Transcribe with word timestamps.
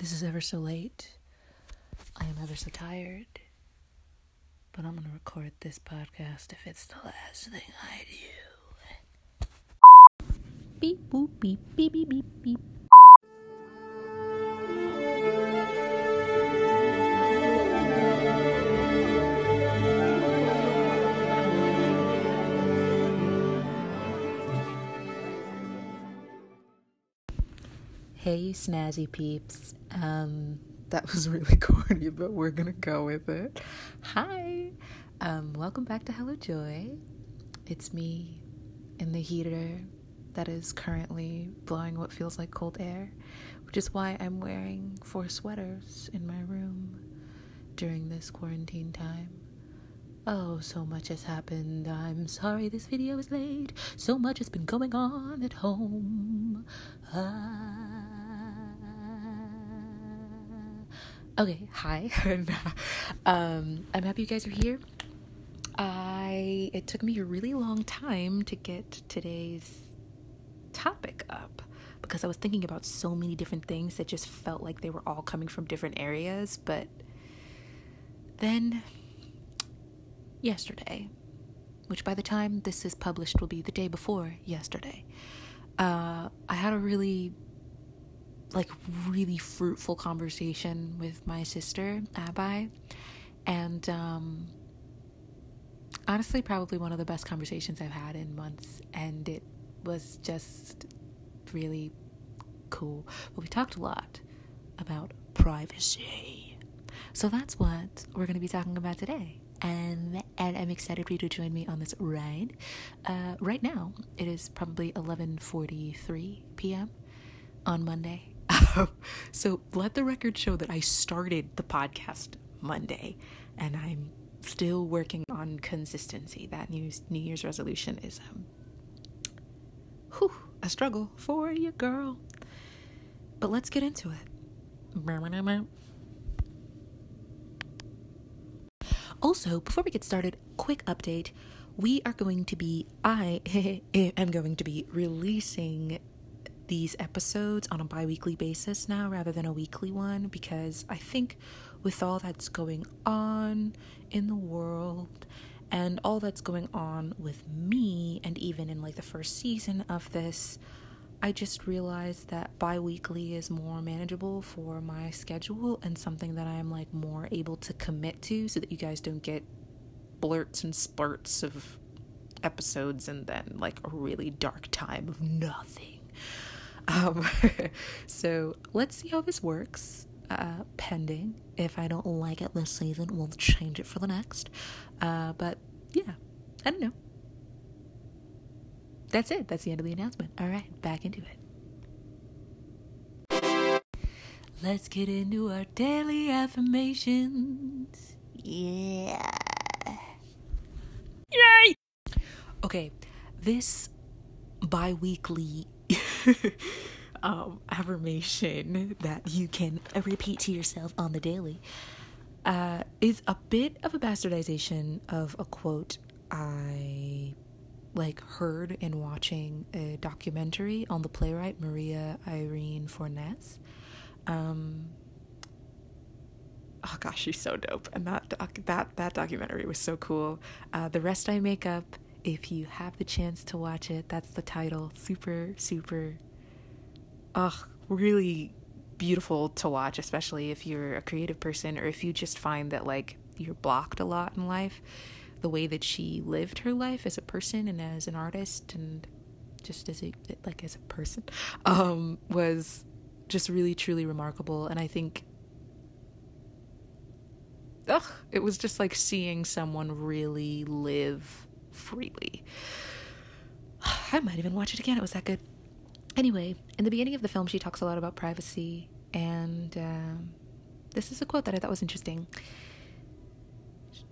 This 0.00 0.12
is 0.12 0.22
ever 0.22 0.40
so 0.40 0.56
late. 0.56 1.10
I 2.16 2.24
am 2.24 2.36
ever 2.42 2.56
so 2.56 2.70
tired. 2.72 3.26
But 4.72 4.86
I'm 4.86 4.96
gonna 4.96 5.10
record 5.12 5.52
this 5.60 5.78
podcast 5.78 6.54
if 6.54 6.66
it's 6.66 6.86
the 6.86 6.94
last 7.04 7.50
thing 7.50 7.60
I 7.82 8.06
do. 8.08 9.46
Beep 10.80 11.10
boop 11.10 11.28
beep 11.38 11.60
beep 11.76 11.92
beep 11.92 12.08
beep 12.08 12.24
beep. 12.40 12.79
Hey, 28.50 28.54
snazzy 28.54 29.12
peeps. 29.12 29.76
Um, 29.92 30.58
that 30.88 31.08
was 31.12 31.28
really 31.28 31.56
corny, 31.60 32.08
but 32.08 32.32
we're 32.32 32.50
gonna 32.50 32.72
go 32.72 33.04
with 33.04 33.28
it. 33.28 33.60
Hi. 34.02 34.72
Um, 35.20 35.52
welcome 35.52 35.84
back 35.84 36.04
to 36.06 36.12
Hello 36.12 36.34
Joy. 36.34 36.90
It's 37.66 37.94
me 37.94 38.42
in 38.98 39.12
the 39.12 39.22
heater 39.22 39.82
that 40.34 40.48
is 40.48 40.72
currently 40.72 41.52
blowing 41.64 41.96
what 41.96 42.12
feels 42.12 42.40
like 42.40 42.50
cold 42.50 42.78
air, 42.80 43.12
which 43.66 43.76
is 43.76 43.94
why 43.94 44.16
I'm 44.18 44.40
wearing 44.40 44.98
four 45.04 45.28
sweaters 45.28 46.10
in 46.12 46.26
my 46.26 46.40
room 46.40 46.98
during 47.76 48.08
this 48.08 48.32
quarantine 48.32 48.90
time. 48.90 49.28
Oh, 50.26 50.58
so 50.58 50.84
much 50.84 51.06
has 51.06 51.22
happened. 51.22 51.86
I'm 51.86 52.26
sorry 52.26 52.68
this 52.68 52.86
video 52.86 53.16
is 53.16 53.30
late. 53.30 53.72
So 53.94 54.18
much 54.18 54.38
has 54.38 54.48
been 54.48 54.64
going 54.64 54.92
on 54.92 55.44
at 55.44 55.52
home. 55.52 56.66
Ah. 57.14 57.89
Okay, 61.40 61.58
hi. 61.72 62.10
um, 63.24 63.86
I'm 63.94 64.02
happy 64.02 64.20
you 64.20 64.28
guys 64.28 64.46
are 64.46 64.50
here. 64.50 64.78
I 65.78 66.70
it 66.74 66.86
took 66.86 67.02
me 67.02 67.18
a 67.18 67.24
really 67.24 67.54
long 67.54 67.82
time 67.82 68.42
to 68.42 68.54
get 68.54 69.00
today's 69.08 69.80
topic 70.74 71.24
up 71.30 71.62
because 72.02 72.24
I 72.24 72.26
was 72.26 72.36
thinking 72.36 72.62
about 72.62 72.84
so 72.84 73.14
many 73.14 73.36
different 73.36 73.64
things 73.64 73.96
that 73.96 74.06
just 74.06 74.28
felt 74.28 74.62
like 74.62 74.82
they 74.82 74.90
were 74.90 75.02
all 75.06 75.22
coming 75.22 75.48
from 75.48 75.64
different 75.64 75.98
areas, 75.98 76.58
but 76.62 76.88
then 78.36 78.82
yesterday, 80.42 81.08
which 81.86 82.04
by 82.04 82.12
the 82.12 82.22
time 82.22 82.60
this 82.64 82.84
is 82.84 82.94
published 82.94 83.40
will 83.40 83.48
be 83.48 83.62
the 83.62 83.72
day 83.72 83.88
before 83.88 84.34
yesterday, 84.44 85.06
uh, 85.78 86.28
I 86.50 86.54
had 86.54 86.74
a 86.74 86.78
really 86.78 87.32
like 88.52 88.70
really 89.06 89.38
fruitful 89.38 89.96
conversation 89.96 90.96
with 90.98 91.26
my 91.26 91.42
sister 91.42 92.02
Abai, 92.14 92.70
and 93.46 93.88
um, 93.88 94.46
honestly, 96.08 96.42
probably 96.42 96.78
one 96.78 96.92
of 96.92 96.98
the 96.98 97.04
best 97.04 97.26
conversations 97.26 97.80
I've 97.80 97.90
had 97.90 98.16
in 98.16 98.34
months, 98.34 98.80
and 98.94 99.28
it 99.28 99.42
was 99.84 100.18
just 100.22 100.86
really 101.52 101.92
cool. 102.70 103.06
But 103.34 103.42
we 103.42 103.48
talked 103.48 103.76
a 103.76 103.80
lot 103.80 104.20
about 104.78 105.12
privacy, 105.34 106.58
so 107.12 107.28
that's 107.28 107.58
what 107.58 108.06
we're 108.14 108.26
going 108.26 108.34
to 108.34 108.40
be 108.40 108.48
talking 108.48 108.76
about 108.76 108.98
today. 108.98 109.38
And, 109.62 110.22
and 110.38 110.56
I'm 110.56 110.70
excited 110.70 111.06
for 111.06 111.12
you 111.12 111.18
to 111.18 111.28
join 111.28 111.52
me 111.52 111.66
on 111.66 111.80
this 111.80 111.94
ride. 111.98 112.56
Uh, 113.04 113.34
right 113.40 113.62
now, 113.62 113.92
it 114.16 114.26
is 114.26 114.48
probably 114.48 114.92
11:43 114.92 116.40
p.m. 116.56 116.90
on 117.66 117.84
Monday, 117.84 118.29
so 119.32 119.60
let 119.74 119.94
the 119.94 120.04
record 120.04 120.36
show 120.36 120.56
that 120.56 120.70
I 120.70 120.80
started 120.80 121.56
the 121.56 121.62
podcast 121.62 122.30
Monday 122.60 123.16
and 123.56 123.76
I'm 123.76 124.10
still 124.42 124.84
working 124.86 125.24
on 125.30 125.58
consistency. 125.60 126.46
That 126.50 126.70
New, 126.70 126.90
New 127.08 127.20
Year's 127.20 127.44
resolution 127.44 127.98
is 128.02 128.20
um, 128.30 128.46
whew, 130.18 130.32
a 130.62 130.68
struggle 130.68 131.10
for 131.16 131.52
you, 131.52 131.72
girl. 131.72 132.18
But 133.38 133.50
let's 133.50 133.70
get 133.70 133.82
into 133.82 134.10
it. 134.10 134.28
Also, 139.22 139.60
before 139.60 139.84
we 139.84 139.90
get 139.90 140.04
started, 140.04 140.36
quick 140.56 140.84
update. 140.86 141.30
We 141.76 142.02
are 142.04 142.12
going 142.12 142.44
to 142.46 142.56
be, 142.56 142.86
I 143.04 143.40
am 143.94 144.30
going 144.30 144.56
to 144.56 144.64
be 144.64 144.86
releasing 144.90 145.98
these 146.70 146.94
episodes 147.00 147.66
on 147.72 147.80
a 147.80 147.84
bi 147.84 148.06
weekly 148.06 148.36
basis 148.36 148.88
now 148.88 149.08
rather 149.10 149.32
than 149.32 149.44
a 149.44 149.52
weekly 149.52 149.90
one 149.90 150.28
because 150.28 150.84
I 150.88 150.94
think 150.94 151.36
with 151.82 152.00
all 152.00 152.20
that's 152.20 152.48
going 152.48 152.86
on 153.04 153.74
in 154.12 154.28
the 154.28 154.36
world 154.36 155.26
and 155.72 156.00
all 156.04 156.20
that's 156.20 156.40
going 156.40 156.68
on 156.72 157.12
with 157.18 157.42
me, 157.48 158.20
and 158.22 158.38
even 158.38 158.70
in 158.70 158.80
like 158.80 158.94
the 158.94 159.02
first 159.02 159.36
season 159.36 159.84
of 159.88 160.12
this, 160.12 160.60
I 161.20 161.32
just 161.32 161.66
realized 161.66 162.28
that 162.28 162.56
bi 162.60 162.78
weekly 162.78 163.34
is 163.34 163.50
more 163.50 163.82
manageable 163.82 164.40
for 164.40 164.80
my 164.80 165.10
schedule 165.10 165.80
and 165.82 165.98
something 165.98 166.36
that 166.36 166.46
I'm 166.46 166.70
like 166.70 166.94
more 166.94 167.26
able 167.32 167.56
to 167.56 167.72
commit 167.72 168.22
to 168.22 168.46
so 168.46 168.60
that 168.60 168.70
you 168.70 168.78
guys 168.78 169.00
don't 169.00 169.22
get 169.22 169.42
blurts 170.20 170.62
and 170.62 170.72
spurts 170.72 171.42
of 171.42 171.78
episodes 172.44 173.08
and 173.08 173.26
then 173.26 173.56
like 173.58 173.80
a 173.84 173.90
really 173.90 174.30
dark 174.30 174.68
time 174.70 175.08
of 175.08 175.20
nothing. 175.20 175.98
Um, 176.88 177.26
so 178.06 178.56
let's 178.72 178.96
see 178.96 179.08
how 179.08 179.20
this 179.20 179.42
works. 179.42 180.06
Uh, 180.30 180.62
pending. 180.76 181.34
If 181.56 181.78
I 181.78 181.88
don't 181.88 182.06
like 182.06 182.40
it 182.40 182.54
this 182.54 182.70
season, 182.70 183.08
we'll 183.16 183.28
change 183.28 183.80
it 183.80 183.86
for 183.86 183.98
the 183.98 184.06
next. 184.06 184.48
Uh, 185.00 185.32
but 185.32 185.58
yeah, 185.92 186.12
I 186.64 186.70
don't 186.70 186.80
know. 186.80 186.92
That's 189.08 189.32
it. 189.32 189.48
That's 189.48 189.64
the 189.64 189.72
end 189.72 189.80
of 189.80 189.86
the 189.86 189.92
announcement. 189.92 190.30
All 190.38 190.46
right, 190.46 190.80
back 190.82 191.04
into 191.04 191.20
it. 191.20 191.26
Let's 194.62 194.88
get 194.88 195.08
into 195.08 195.50
our 195.50 195.64
daily 195.74 196.30
affirmations. 196.30 198.14
Yeah. 198.34 199.32
Yay! 201.32 201.74
Okay, 202.62 202.92
this 203.40 203.88
bi 204.60 204.92
weekly 204.92 205.66
um, 207.22 207.60
affirmation 207.70 208.96
that 209.00 209.22
you 209.28 209.48
can 209.48 209.80
repeat 210.04 210.40
to 210.40 210.52
yourself 210.52 210.94
on 210.98 211.12
the 211.12 211.20
daily 211.20 211.60
uh, 212.44 212.82
is 213.00 213.22
a 213.26 213.36
bit 213.48 213.76
of 213.82 213.94
a 213.94 213.98
bastardization 213.98 215.00
of 215.08 215.36
a 215.38 215.44
quote 215.44 215.98
I 216.30 217.34
like 217.94 218.20
heard 218.20 218.76
in 218.80 219.00
watching 219.00 219.66
a 219.74 219.98
documentary 220.00 220.86
on 220.88 221.02
the 221.02 221.08
playwright 221.08 221.60
Maria 221.60 222.18
Irene 222.26 222.86
Fornes. 222.86 223.58
Um, 224.26 224.90
oh 226.84 226.96
gosh, 227.00 227.20
she's 227.20 227.40
so 227.40 227.56
dope, 227.56 227.88
and 227.92 228.06
that 228.06 228.28
doc- 228.28 228.60
that 228.66 228.96
that 228.96 229.14
documentary 229.14 229.66
was 229.66 229.78
so 229.78 229.96
cool. 229.96 230.38
Uh, 230.72 230.88
the 230.88 231.00
rest 231.00 231.28
I 231.28 231.40
make 231.40 231.66
up 231.66 231.96
if 232.24 232.50
you 232.52 232.66
have 232.66 232.96
the 232.98 233.04
chance 233.04 233.44
to 233.44 233.56
watch 233.56 233.90
it. 233.90 234.08
That's 234.08 234.30
the 234.30 234.42
title. 234.42 234.92
Super, 234.94 235.54
super, 235.56 236.16
ugh, 237.34 237.68
really 237.88 238.52
beautiful 238.98 239.48
to 239.48 239.68
watch, 239.68 239.98
especially 239.98 240.50
if 240.50 240.66
you're 240.66 240.96
a 240.96 241.02
creative 241.02 241.40
person 241.40 241.78
or 241.78 241.86
if 241.86 242.04
you 242.04 242.12
just 242.12 242.38
find 242.38 242.70
that 242.70 242.86
like 242.86 243.16
you're 243.36 243.54
blocked 243.54 244.00
a 244.00 244.04
lot 244.04 244.36
in 244.36 244.46
life. 244.46 244.82
The 245.40 245.48
way 245.48 245.66
that 245.66 245.82
she 245.82 246.22
lived 246.24 246.60
her 246.60 246.74
life 246.74 247.06
as 247.06 247.16
a 247.16 247.22
person 247.22 247.66
and 247.66 247.80
as 247.80 248.06
an 248.06 248.14
artist 248.14 248.74
and 248.74 249.06
just 249.62 249.88
as 249.88 250.02
a 250.02 250.12
like 250.44 250.64
as 250.64 250.74
a 250.74 250.78
person 250.78 251.22
um 251.66 252.16
was 252.30 252.82
just 253.28 253.50
really 253.50 253.74
truly 253.74 254.06
remarkable 254.06 254.66
and 254.66 254.80
I 254.80 254.86
think 254.86 255.22
ugh, 257.88 258.04
it 258.32 258.42
was 258.42 258.56
just 258.56 258.78
like 258.78 258.94
seeing 258.94 259.44
someone 259.44 260.00
really 260.02 260.64
live 260.64 261.46
freely. 261.72 262.42
I 264.12 264.20
might 264.20 264.38
even 264.38 264.54
watch 264.54 264.74
it 264.74 264.80
again. 264.80 264.96
It 264.96 265.00
was 265.00 265.12
that 265.12 265.24
good. 265.24 265.38
Anyway, 266.16 266.56
in 266.78 266.84
the 266.84 266.90
beginning 266.90 267.14
of 267.14 267.22
the 267.22 267.28
film, 267.28 267.46
she 267.46 267.58
talks 267.58 267.80
a 267.80 267.84
lot 267.84 267.96
about 267.96 268.16
privacy, 268.16 268.88
and 269.14 269.76
um, 269.78 270.30
this 270.94 271.12
is 271.12 271.22
a 271.22 271.26
quote 271.26 271.44
that 271.44 271.54
I 271.54 271.58
thought 271.58 271.70
was 271.70 271.82
interesting. 271.82 272.26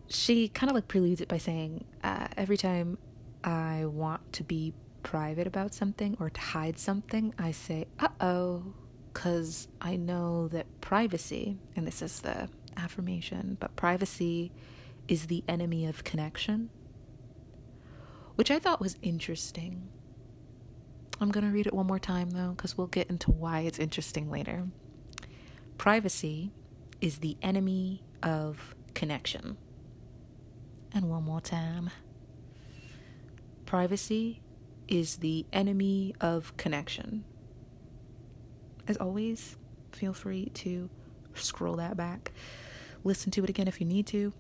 She 0.08 0.49
kind 0.49 0.70
of 0.70 0.75
like 0.75 0.88
preludes 0.88 1.20
it 1.20 1.28
by 1.28 1.38
saying, 1.38 1.84
uh, 2.02 2.28
Every 2.37 2.56
time 2.56 2.99
I 3.44 3.84
want 3.87 4.32
to 4.34 4.44
be 4.44 4.72
private 5.02 5.46
about 5.46 5.75
something 5.75 6.16
or 6.20 6.31
to 6.31 6.40
hide 6.40 6.78
something, 6.78 7.34
I 7.38 7.50
say, 7.50 7.87
uh 7.99 8.08
oh, 8.20 8.75
because 9.12 9.69
I 9.81 9.96
know 9.96 10.49
that 10.49 10.66
privacy, 10.81 11.58
and 11.75 11.87
this 11.87 12.02
is 12.02 12.20
the 12.20 12.49
affirmation, 12.76 13.56
but 13.58 13.75
privacy 13.75 14.52
is 15.08 15.26
the 15.26 15.43
enemy 15.49 15.87
of 15.87 16.05
connection 16.05 16.70
which 18.38 18.52
I 18.52 18.61
thought 18.61 18.81
was 18.81 18.96
interesting. 19.02 19.88
I'm 21.20 21.32
going 21.32 21.44
to 21.44 21.50
read 21.50 21.67
it 21.67 21.75
one 21.75 21.88
more 21.88 21.99
time 21.99 22.31
though, 22.31 22.50
because 22.50 22.79
we'll 22.79 22.87
get 22.87 23.11
into 23.11 23.32
why 23.32 23.62
it's 23.62 23.81
interesting 23.81 24.31
later. 24.31 24.69
privacy 25.76 26.52
is 27.00 27.19
the 27.19 27.37
enemy 27.43 28.05
of 28.23 28.76
connection. 28.94 29.56
And 30.94 31.11
one 31.11 31.25
more 31.25 31.40
time. 31.40 31.90
Privacy 33.67 34.41
is 34.87 35.17
the 35.17 35.44
enemy 35.52 36.14
of 36.20 36.56
connection. 36.56 37.25
As 38.87 38.96
always, 38.99 39.56
feel 39.91 40.12
free 40.12 40.46
to 40.55 40.88
scroll 41.34 41.75
that 41.75 41.96
back, 41.96 42.31
listen 43.02 43.32
to 43.32 43.43
it 43.43 43.50
again 43.50 43.67
if 43.67 43.81
you 43.81 43.87
need 43.87 44.06
to, 44.06 44.32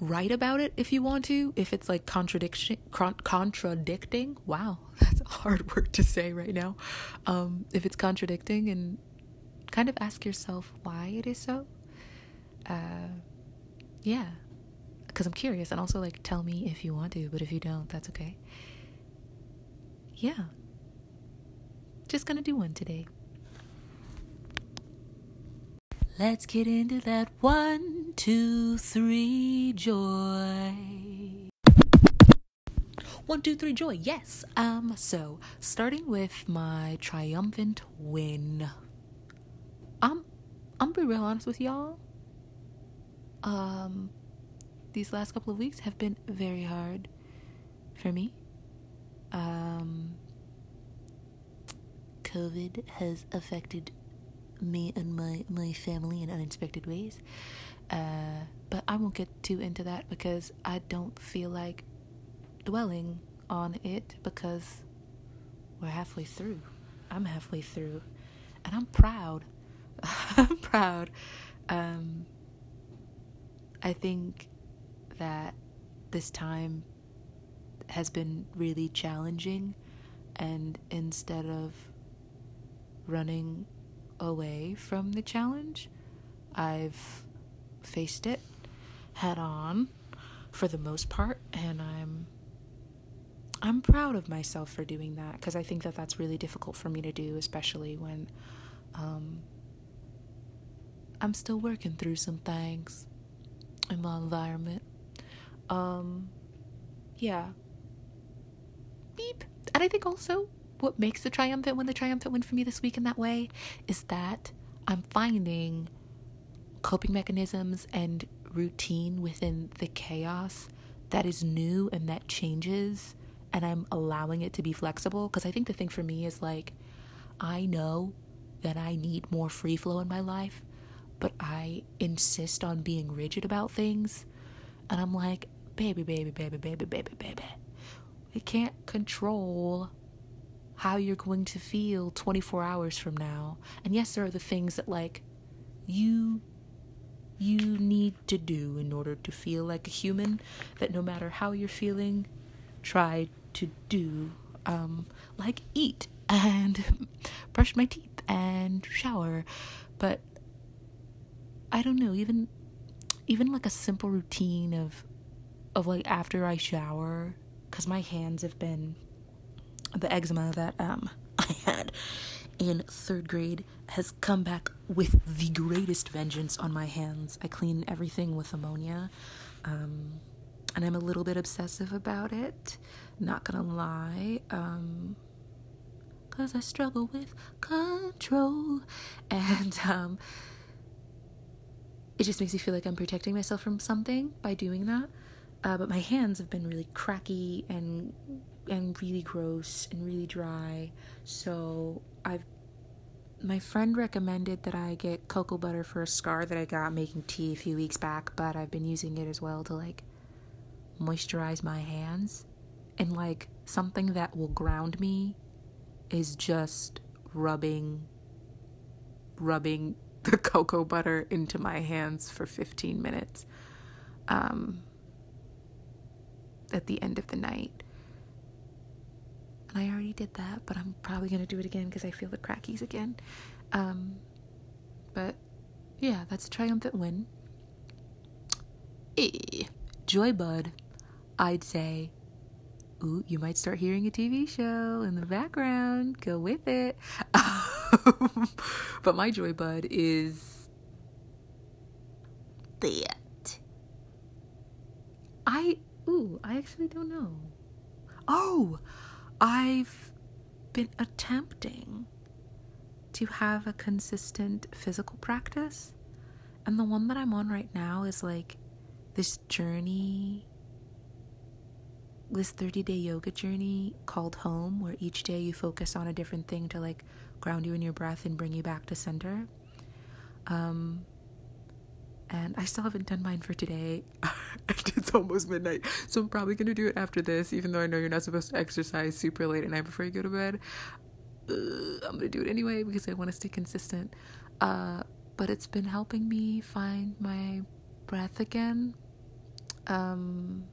write 0.00 0.30
about 0.30 0.60
it 0.60 0.72
if 0.76 0.92
you 0.92 1.02
want 1.02 1.24
to, 1.26 1.52
if 1.56 1.72
it's 1.72 1.88
like 1.88 2.06
contradiction, 2.06 2.76
contradicting. 2.90 4.36
Wow, 4.46 4.78
that's 5.00 5.20
a 5.20 5.28
hard 5.28 5.74
word 5.74 5.92
to 5.94 6.04
say 6.04 6.32
right 6.32 6.54
now. 6.54 6.76
Um, 7.26 7.64
if 7.72 7.84
it's 7.86 7.96
contradicting, 7.96 8.68
and 8.68 8.98
kind 9.70 9.88
of 9.88 9.96
ask 10.00 10.24
yourself 10.24 10.72
why 10.82 11.14
it 11.16 11.26
is 11.26 11.38
so. 11.38 11.66
Uh, 12.66 13.08
yeah, 14.02 14.26
because 15.06 15.26
I'm 15.26 15.32
curious, 15.32 15.70
and 15.70 15.80
also 15.80 16.00
like 16.00 16.20
tell 16.22 16.42
me 16.42 16.68
if 16.70 16.84
you 16.84 16.94
want 16.94 17.12
to, 17.14 17.28
but 17.30 17.42
if 17.42 17.52
you 17.52 17.60
don't, 17.60 17.88
that's 17.88 18.08
okay. 18.10 18.36
Yeah, 20.16 20.44
just 22.08 22.26
gonna 22.26 22.42
do 22.42 22.56
one 22.56 22.74
today. 22.74 23.06
Let's 26.20 26.44
get 26.44 26.66
into 26.66 27.00
that 27.06 27.30
one, 27.40 28.12
two, 28.14 28.76
three 28.76 29.72
joy. 29.74 30.74
One, 33.24 33.40
two, 33.40 33.56
three 33.56 33.72
joy. 33.72 33.92
Yes. 33.92 34.44
Um. 34.54 34.92
So 34.98 35.40
starting 35.60 36.06
with 36.06 36.46
my 36.46 36.98
triumphant 37.00 37.80
win. 37.98 38.68
I'm. 40.02 40.26
I'm 40.78 40.92
be 40.92 41.04
real 41.04 41.24
honest 41.24 41.46
with 41.46 41.58
y'all. 41.58 41.98
Um. 43.42 44.10
These 44.92 45.14
last 45.14 45.32
couple 45.32 45.54
of 45.54 45.58
weeks 45.58 45.78
have 45.80 45.96
been 45.96 46.18
very 46.28 46.64
hard 46.64 47.08
for 47.94 48.12
me. 48.12 48.34
Um. 49.32 50.16
COVID 52.24 52.86
has 52.90 53.24
affected 53.32 53.92
me 54.62 54.92
and 54.96 55.14
my, 55.16 55.44
my 55.48 55.72
family 55.72 56.22
in 56.22 56.30
unexpected 56.30 56.86
ways. 56.86 57.20
Uh, 57.90 58.44
but 58.68 58.84
I 58.86 58.96
won't 58.96 59.14
get 59.14 59.28
too 59.42 59.60
into 59.60 59.82
that 59.84 60.08
because 60.08 60.52
I 60.64 60.80
don't 60.88 61.18
feel 61.18 61.50
like 61.50 61.84
dwelling 62.64 63.20
on 63.48 63.78
it 63.82 64.14
because 64.22 64.82
we're 65.80 65.88
halfway 65.88 66.24
through. 66.24 66.60
I'm 67.10 67.24
halfway 67.24 67.60
through. 67.60 68.02
And 68.64 68.74
I'm 68.74 68.86
proud. 68.86 69.44
I'm 70.36 70.56
proud. 70.58 71.10
Um, 71.68 72.26
I 73.82 73.92
think 73.92 74.48
that 75.18 75.54
this 76.10 76.30
time 76.30 76.82
has 77.88 78.10
been 78.10 78.46
really 78.54 78.88
challenging, 78.88 79.74
and 80.36 80.78
instead 80.90 81.46
of 81.46 81.72
running 83.06 83.66
away 84.20 84.74
from 84.74 85.12
the 85.12 85.22
challenge. 85.22 85.88
I've 86.54 87.24
faced 87.82 88.26
it 88.26 88.40
head 89.14 89.38
on 89.38 89.88
for 90.50 90.68
the 90.68 90.78
most 90.78 91.08
part 91.08 91.40
and 91.52 91.80
I'm 91.80 92.26
I'm 93.62 93.82
proud 93.82 94.16
of 94.16 94.28
myself 94.28 94.70
for 94.72 94.84
doing 94.84 95.16
that 95.16 95.32
because 95.32 95.54
I 95.54 95.62
think 95.62 95.82
that 95.82 95.94
that's 95.94 96.18
really 96.18 96.38
difficult 96.38 96.76
for 96.76 96.88
me 96.88 97.02
to 97.02 97.12
do 97.12 97.36
especially 97.36 97.96
when 97.96 98.28
um, 98.94 99.40
I'm 101.20 101.34
still 101.34 101.58
working 101.60 101.92
through 101.92 102.16
some 102.16 102.38
things 102.38 103.06
in 103.90 104.00
my 104.02 104.16
environment. 104.16 104.82
Um 105.68 106.30
yeah. 107.18 107.48
Beep. 109.16 109.44
And 109.74 109.82
I 109.84 109.88
think 109.88 110.06
also 110.06 110.48
what 110.82 110.98
makes 110.98 111.22
the 111.22 111.30
triumphant 111.30 111.76
win 111.76 111.86
the 111.86 111.94
triumphant 111.94 112.32
win 112.32 112.42
for 112.42 112.54
me 112.54 112.64
this 112.64 112.82
week 112.82 112.96
in 112.96 113.04
that 113.04 113.18
way 113.18 113.48
is 113.86 114.04
that 114.04 114.52
I'm 114.88 115.02
finding 115.10 115.88
coping 116.82 117.12
mechanisms 117.12 117.86
and 117.92 118.26
routine 118.52 119.22
within 119.22 119.70
the 119.78 119.86
chaos 119.86 120.68
that 121.10 121.26
is 121.26 121.44
new 121.44 121.88
and 121.92 122.08
that 122.08 122.26
changes 122.28 123.14
and 123.52 123.64
I'm 123.64 123.86
allowing 123.90 124.42
it 124.42 124.52
to 124.54 124.62
be 124.62 124.72
flexible. 124.72 125.28
Because 125.28 125.44
I 125.44 125.50
think 125.50 125.66
the 125.66 125.72
thing 125.72 125.88
for 125.88 126.02
me 126.02 126.24
is 126.24 126.40
like 126.40 126.72
I 127.40 127.66
know 127.66 128.12
that 128.62 128.76
I 128.76 128.94
need 128.94 129.30
more 129.30 129.48
free 129.48 129.76
flow 129.76 130.00
in 130.00 130.08
my 130.08 130.20
life 130.20 130.62
but 131.18 131.32
I 131.38 131.82
insist 131.98 132.64
on 132.64 132.80
being 132.80 133.12
rigid 133.12 133.44
about 133.44 133.70
things 133.70 134.26
and 134.88 135.00
I'm 135.00 135.14
like 135.14 135.48
baby 135.76 136.02
baby 136.02 136.30
baby 136.30 136.56
baby 136.56 136.84
baby 136.84 137.12
baby 137.18 137.44
we 138.34 138.40
can't 138.40 138.74
control 138.86 139.90
how 140.80 140.96
you're 140.96 141.14
going 141.14 141.44
to 141.44 141.58
feel 141.58 142.10
24 142.12 142.62
hours 142.62 142.96
from 142.96 143.14
now. 143.18 143.58
And 143.84 143.94
yes, 143.94 144.14
there 144.14 144.24
are 144.24 144.30
the 144.30 144.38
things 144.38 144.76
that 144.76 144.88
like 144.88 145.20
you 145.86 146.40
you 147.36 147.58
need 147.76 148.14
to 148.26 148.38
do 148.38 148.78
in 148.78 148.90
order 148.90 149.14
to 149.14 149.30
feel 149.30 149.64
like 149.64 149.86
a 149.86 149.90
human 149.90 150.40
that 150.78 150.90
no 150.90 151.02
matter 151.02 151.28
how 151.28 151.52
you're 151.52 151.68
feeling, 151.68 152.26
try 152.82 153.28
to 153.52 153.70
do 153.90 154.32
um 154.64 155.04
like 155.36 155.60
eat 155.74 156.08
and 156.30 157.06
brush 157.52 157.76
my 157.76 157.84
teeth 157.84 158.22
and 158.26 158.86
shower. 158.90 159.44
But 159.98 160.20
I 161.70 161.82
don't 161.82 161.98
know, 161.98 162.14
even 162.14 162.48
even 163.26 163.52
like 163.52 163.66
a 163.66 163.70
simple 163.70 164.08
routine 164.08 164.72
of 164.72 165.04
of 165.76 165.86
like 165.86 166.10
after 166.10 166.46
I 166.46 166.56
shower 166.56 167.34
cuz 167.70 167.86
my 167.86 168.00
hands 168.00 168.40
have 168.40 168.58
been 168.58 168.96
the 169.96 170.12
eczema 170.12 170.52
that 170.54 170.74
um, 170.78 171.10
I 171.38 171.54
had 171.64 171.92
in 172.58 172.82
third 172.86 173.28
grade 173.28 173.64
has 173.90 174.12
come 174.20 174.42
back 174.42 174.70
with 174.86 175.20
the 175.26 175.48
greatest 175.48 176.10
vengeance 176.10 176.58
on 176.58 176.72
my 176.72 176.84
hands. 176.86 177.38
I 177.42 177.48
clean 177.48 177.84
everything 177.88 178.36
with 178.36 178.52
ammonia, 178.52 179.10
um, 179.64 180.20
and 180.76 180.84
I'm 180.84 180.94
a 180.94 180.98
little 181.00 181.24
bit 181.24 181.36
obsessive 181.36 181.92
about 181.92 182.32
it. 182.32 182.76
Not 183.18 183.44
gonna 183.44 183.62
lie, 183.62 184.40
um, 184.50 185.16
cause 186.28 186.54
I 186.54 186.60
struggle 186.60 187.08
with 187.12 187.34
control, 187.60 188.80
and 189.30 189.78
um, 189.88 190.18
it 192.18 192.24
just 192.24 192.40
makes 192.40 192.52
me 192.52 192.58
feel 192.58 192.74
like 192.74 192.84
I'm 192.84 192.96
protecting 192.96 193.34
myself 193.34 193.62
from 193.62 193.80
something 193.80 194.34
by 194.42 194.52
doing 194.52 194.84
that. 194.86 195.08
Uh, 195.64 195.76
but 195.78 195.88
my 195.88 195.98
hands 195.98 196.38
have 196.38 196.50
been 196.50 196.68
really 196.68 196.86
cracky 196.94 197.64
and 197.68 198.12
and 198.70 199.00
really 199.02 199.22
gross 199.22 199.88
and 199.90 200.06
really 200.06 200.26
dry. 200.26 200.92
So 201.24 202.00
I've 202.24 202.44
my 203.42 203.58
friend 203.58 203.96
recommended 203.96 204.64
that 204.64 204.74
I 204.74 204.94
get 204.96 205.26
cocoa 205.26 205.56
butter 205.56 205.82
for 205.82 206.02
a 206.02 206.06
scar 206.06 206.44
that 206.44 206.58
I 206.58 206.66
got 206.66 206.92
making 206.92 207.22
tea 207.22 207.54
a 207.54 207.56
few 207.56 207.74
weeks 207.74 207.96
back, 207.96 208.36
but 208.36 208.54
I've 208.54 208.70
been 208.70 208.84
using 208.84 209.16
it 209.16 209.26
as 209.26 209.40
well 209.40 209.64
to 209.64 209.74
like 209.74 210.04
moisturize 211.00 211.62
my 211.62 211.80
hands. 211.80 212.44
And 212.98 213.16
like 213.16 213.48
something 213.64 214.12
that 214.12 214.36
will 214.36 214.48
ground 214.48 215.00
me 215.00 215.36
is 216.10 216.36
just 216.36 217.00
rubbing 217.32 218.06
rubbing 219.36 219.94
the 220.24 220.36
cocoa 220.36 220.84
butter 220.84 221.26
into 221.30 221.58
my 221.58 221.80
hands 221.80 222.30
for 222.30 222.44
15 222.44 223.00
minutes 223.00 223.46
um, 224.28 224.82
at 226.72 226.86
the 226.86 227.00
end 227.02 227.18
of 227.18 227.26
the 227.28 227.36
night. 227.36 227.82
And 229.72 229.82
I 229.82 229.88
already 229.92 230.12
did 230.12 230.34
that, 230.34 230.62
but 230.66 230.76
I'm 230.76 230.94
probably 231.02 231.28
to 231.28 231.46
do 231.46 231.58
it 231.58 231.66
again 231.66 231.86
because 231.86 232.04
I 232.04 232.10
feel 232.10 232.28
the 232.28 232.38
crackies 232.38 232.82
again. 232.82 233.16
Um, 233.72 234.16
but 235.14 235.34
yeah, 236.00 236.24
that's 236.28 236.46
a 236.46 236.50
triumphant 236.50 236.94
win. 236.94 237.26
Eh, 239.16 239.64
Joy 240.06 240.32
Bud, 240.32 240.72
I'd 241.38 241.62
say, 241.62 242.10
ooh, 243.02 243.24
you 243.28 243.38
might 243.38 243.56
start 243.56 243.78
hearing 243.78 244.06
a 244.06 244.10
TV 244.10 244.48
show 244.48 245.02
in 245.02 245.14
the 245.14 245.26
background. 245.26 246.20
Go 246.20 246.38
with 246.38 246.66
it. 246.66 246.96
but 249.02 249.14
my 249.14 249.30
Joy 249.30 249.52
Bud 249.52 249.86
is 249.90 250.68
that. 252.80 253.58
I, 255.46 255.78
ooh, 256.08 256.40
I 256.42 256.56
actually 256.56 256.88
don't 256.88 257.08
know. 257.08 257.36
Oh, 258.26 258.78
I've 259.40 260.10
been 260.72 260.90
attempting 260.98 262.06
to 263.14 263.26
have 263.26 263.66
a 263.66 263.72
consistent 263.72 264.66
physical 264.74 265.16
practice. 265.20 265.94
And 266.66 266.78
the 266.78 266.84
one 266.84 267.08
that 267.08 267.16
I'm 267.16 267.32
on 267.32 267.48
right 267.48 267.68
now 267.74 268.04
is 268.04 268.22
like 268.22 268.56
this 269.14 269.38
journey, 269.48 270.44
this 272.30 272.50
30 272.50 272.82
day 272.82 272.92
yoga 272.94 273.30
journey 273.30 273.94
called 274.06 274.36
Home, 274.36 274.80
where 274.80 274.96
each 275.00 275.22
day 275.22 275.40
you 275.40 275.52
focus 275.54 275.96
on 275.96 276.06
a 276.06 276.12
different 276.12 276.46
thing 276.46 276.68
to 276.68 276.80
like 276.80 277.04
ground 277.40 277.66
you 277.66 277.72
in 277.74 277.82
your 277.82 277.94
breath 277.94 278.26
and 278.26 278.36
bring 278.36 278.52
you 278.52 278.62
back 278.62 278.86
to 278.86 278.94
center. 278.94 279.48
Um, 280.46 281.06
and 282.28 282.54
I 282.56 282.64
still 282.64 282.84
haven't 282.84 283.06
done 283.06 283.22
mine 283.22 283.40
for 283.40 283.54
today. 283.54 284.04
it's 284.68 285.14
almost 285.14 285.48
midnight, 285.48 285.86
so 286.08 286.20
I'm 286.22 286.28
probably 286.28 286.54
gonna 286.54 286.74
do 286.74 286.86
it 286.86 286.96
after 286.96 287.22
this, 287.22 287.52
even 287.52 287.72
though 287.72 287.80
I 287.80 287.86
know 287.86 287.98
you're 287.98 288.08
not 288.08 288.22
supposed 288.22 288.50
to 288.50 288.56
exercise 288.56 289.16
super 289.16 289.46
late 289.46 289.64
at 289.64 289.70
night 289.70 289.84
before 289.84 290.04
you 290.04 290.10
go 290.10 290.22
to 290.22 290.28
bed. 290.28 290.60
I'm 291.48 292.12
gonna 292.12 292.28
do 292.28 292.42
it 292.42 292.48
anyway 292.48 292.82
because 292.82 293.08
I 293.08 293.12
want 293.14 293.28
to 293.28 293.36
stay 293.36 293.48
consistent. 293.48 294.14
Uh, 294.60 295.02
but 295.36 295.48
it's 295.50 295.66
been 295.66 295.86
helping 295.86 296.28
me 296.28 296.60
find 296.60 297.14
my 297.18 297.62
breath 298.06 298.40
again. 298.40 298.94
Um, 299.86 300.64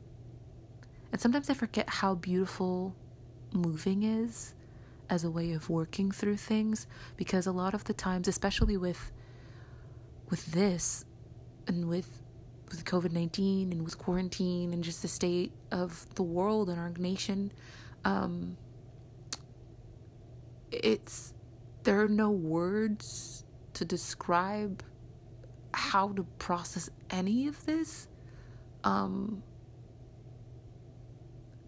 and 1.11 1.21
sometimes 1.21 1.49
I 1.49 1.53
forget 1.53 1.89
how 1.89 2.15
beautiful 2.15 2.95
moving 3.53 4.03
is 4.03 4.53
as 5.09 5.23
a 5.23 5.31
way 5.31 5.53
of 5.53 5.69
working 5.69 6.11
through 6.11 6.37
things 6.37 6.85
because 7.15 7.47
a 7.47 7.51
lot 7.51 7.73
of 7.73 7.85
the 7.85 7.93
times, 7.93 8.27
especially 8.27 8.77
with 8.77 9.11
with 10.29 10.47
this, 10.47 11.05
and 11.67 11.87
with 11.87 12.21
with 12.69 12.85
COVID 12.85 13.11
nineteen 13.11 13.71
and 13.71 13.83
with 13.83 13.97
quarantine 13.97 14.73
and 14.73 14.83
just 14.83 15.01
the 15.01 15.07
state 15.07 15.51
of 15.71 16.13
the 16.15 16.23
world 16.23 16.69
and 16.69 16.79
our 16.79 16.91
nation, 16.97 17.51
um, 18.05 18.57
it's 20.71 21.33
there 21.83 22.01
are 22.01 22.09
no 22.09 22.29
words 22.29 23.45
to 23.73 23.85
describe 23.85 24.83
how 25.73 26.09
to 26.09 26.23
process 26.39 26.89
any 27.09 27.47
of 27.47 27.65
this. 27.65 28.07
Um, 28.83 29.43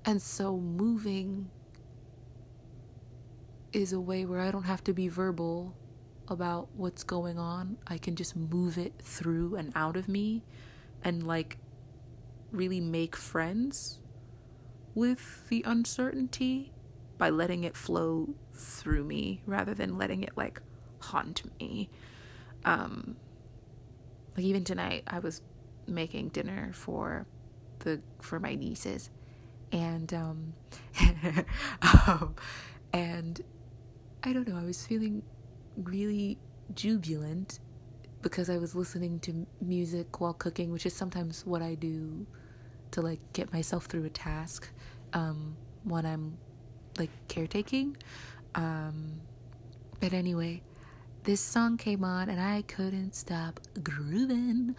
and 0.06 0.22
so 0.22 0.58
moving 0.58 1.50
is 3.72 3.94
a 3.94 4.00
way 4.00 4.26
where 4.26 4.40
I 4.40 4.52
don't 4.52 4.64
have 4.64 4.84
to 4.86 4.94
be 4.94 5.08
verbal 5.08 5.76
about 6.28 6.70
what's 6.76 7.04
going 7.04 7.38
on. 7.38 7.78
I 7.88 7.98
can 7.98 8.16
just 8.16 8.36
move 8.36 8.78
it 8.78 8.94
through 9.02 9.56
and 9.56 9.72
out 9.76 9.96
of 9.96 10.08
me 10.08 10.44
and 11.04 11.26
like 11.26 11.58
really 12.52 12.82
make 12.82 13.16
friends 13.16 14.00
with 14.96 15.48
the 15.50 15.64
uncertainty 15.66 16.74
by 17.18 17.30
letting 17.30 17.64
it 17.64 17.76
flow 17.76 18.34
through 18.54 19.04
me 19.04 19.42
rather 19.46 19.74
than 19.74 19.98
letting 19.98 20.24
it 20.24 20.32
like 20.36 20.62
haunt 21.00 21.44
me. 21.60 21.90
Um 22.66 23.16
like 24.36 24.46
even 24.46 24.64
tonight 24.64 25.04
I 25.08 25.20
was 25.20 25.42
making 25.88 26.30
dinner 26.30 26.72
for 26.74 27.26
the 27.80 28.02
for 28.22 28.40
my 28.40 28.56
nieces 28.56 29.10
and 29.72 30.14
um, 30.14 30.54
um 31.82 32.36
and 32.92 33.42
I 34.24 34.34
don't 34.34 34.48
know, 34.48 34.58
I 34.58 34.64
was 34.64 34.86
feeling 34.86 35.24
really 35.78 36.38
jubilant 36.74 37.60
because 38.22 38.50
I 38.50 38.58
was 38.58 38.76
listening 38.76 39.20
to 39.22 39.48
music 39.62 40.20
while 40.20 40.34
cooking, 40.34 40.72
which 40.72 40.86
is 40.86 40.94
sometimes 40.94 41.46
what 41.46 41.62
I 41.62 41.76
do 41.76 42.26
to 42.92 43.02
like 43.02 43.20
get 43.34 43.54
myself 43.54 43.86
through 43.86 44.06
a 44.06 44.10
task 44.10 44.70
um, 45.14 45.56
when 45.84 46.06
I'm 46.06 46.38
like 46.98 47.12
caretaking. 47.28 47.98
Um, 48.56 49.22
but 50.00 50.14
anyway, 50.14 50.62
this 51.24 51.42
song 51.42 51.78
came 51.78 52.04
on 52.04 52.30
and 52.30 52.40
I 52.40 52.64
couldn't 52.64 53.16
stop 53.16 53.60
grooving. 53.84 54.76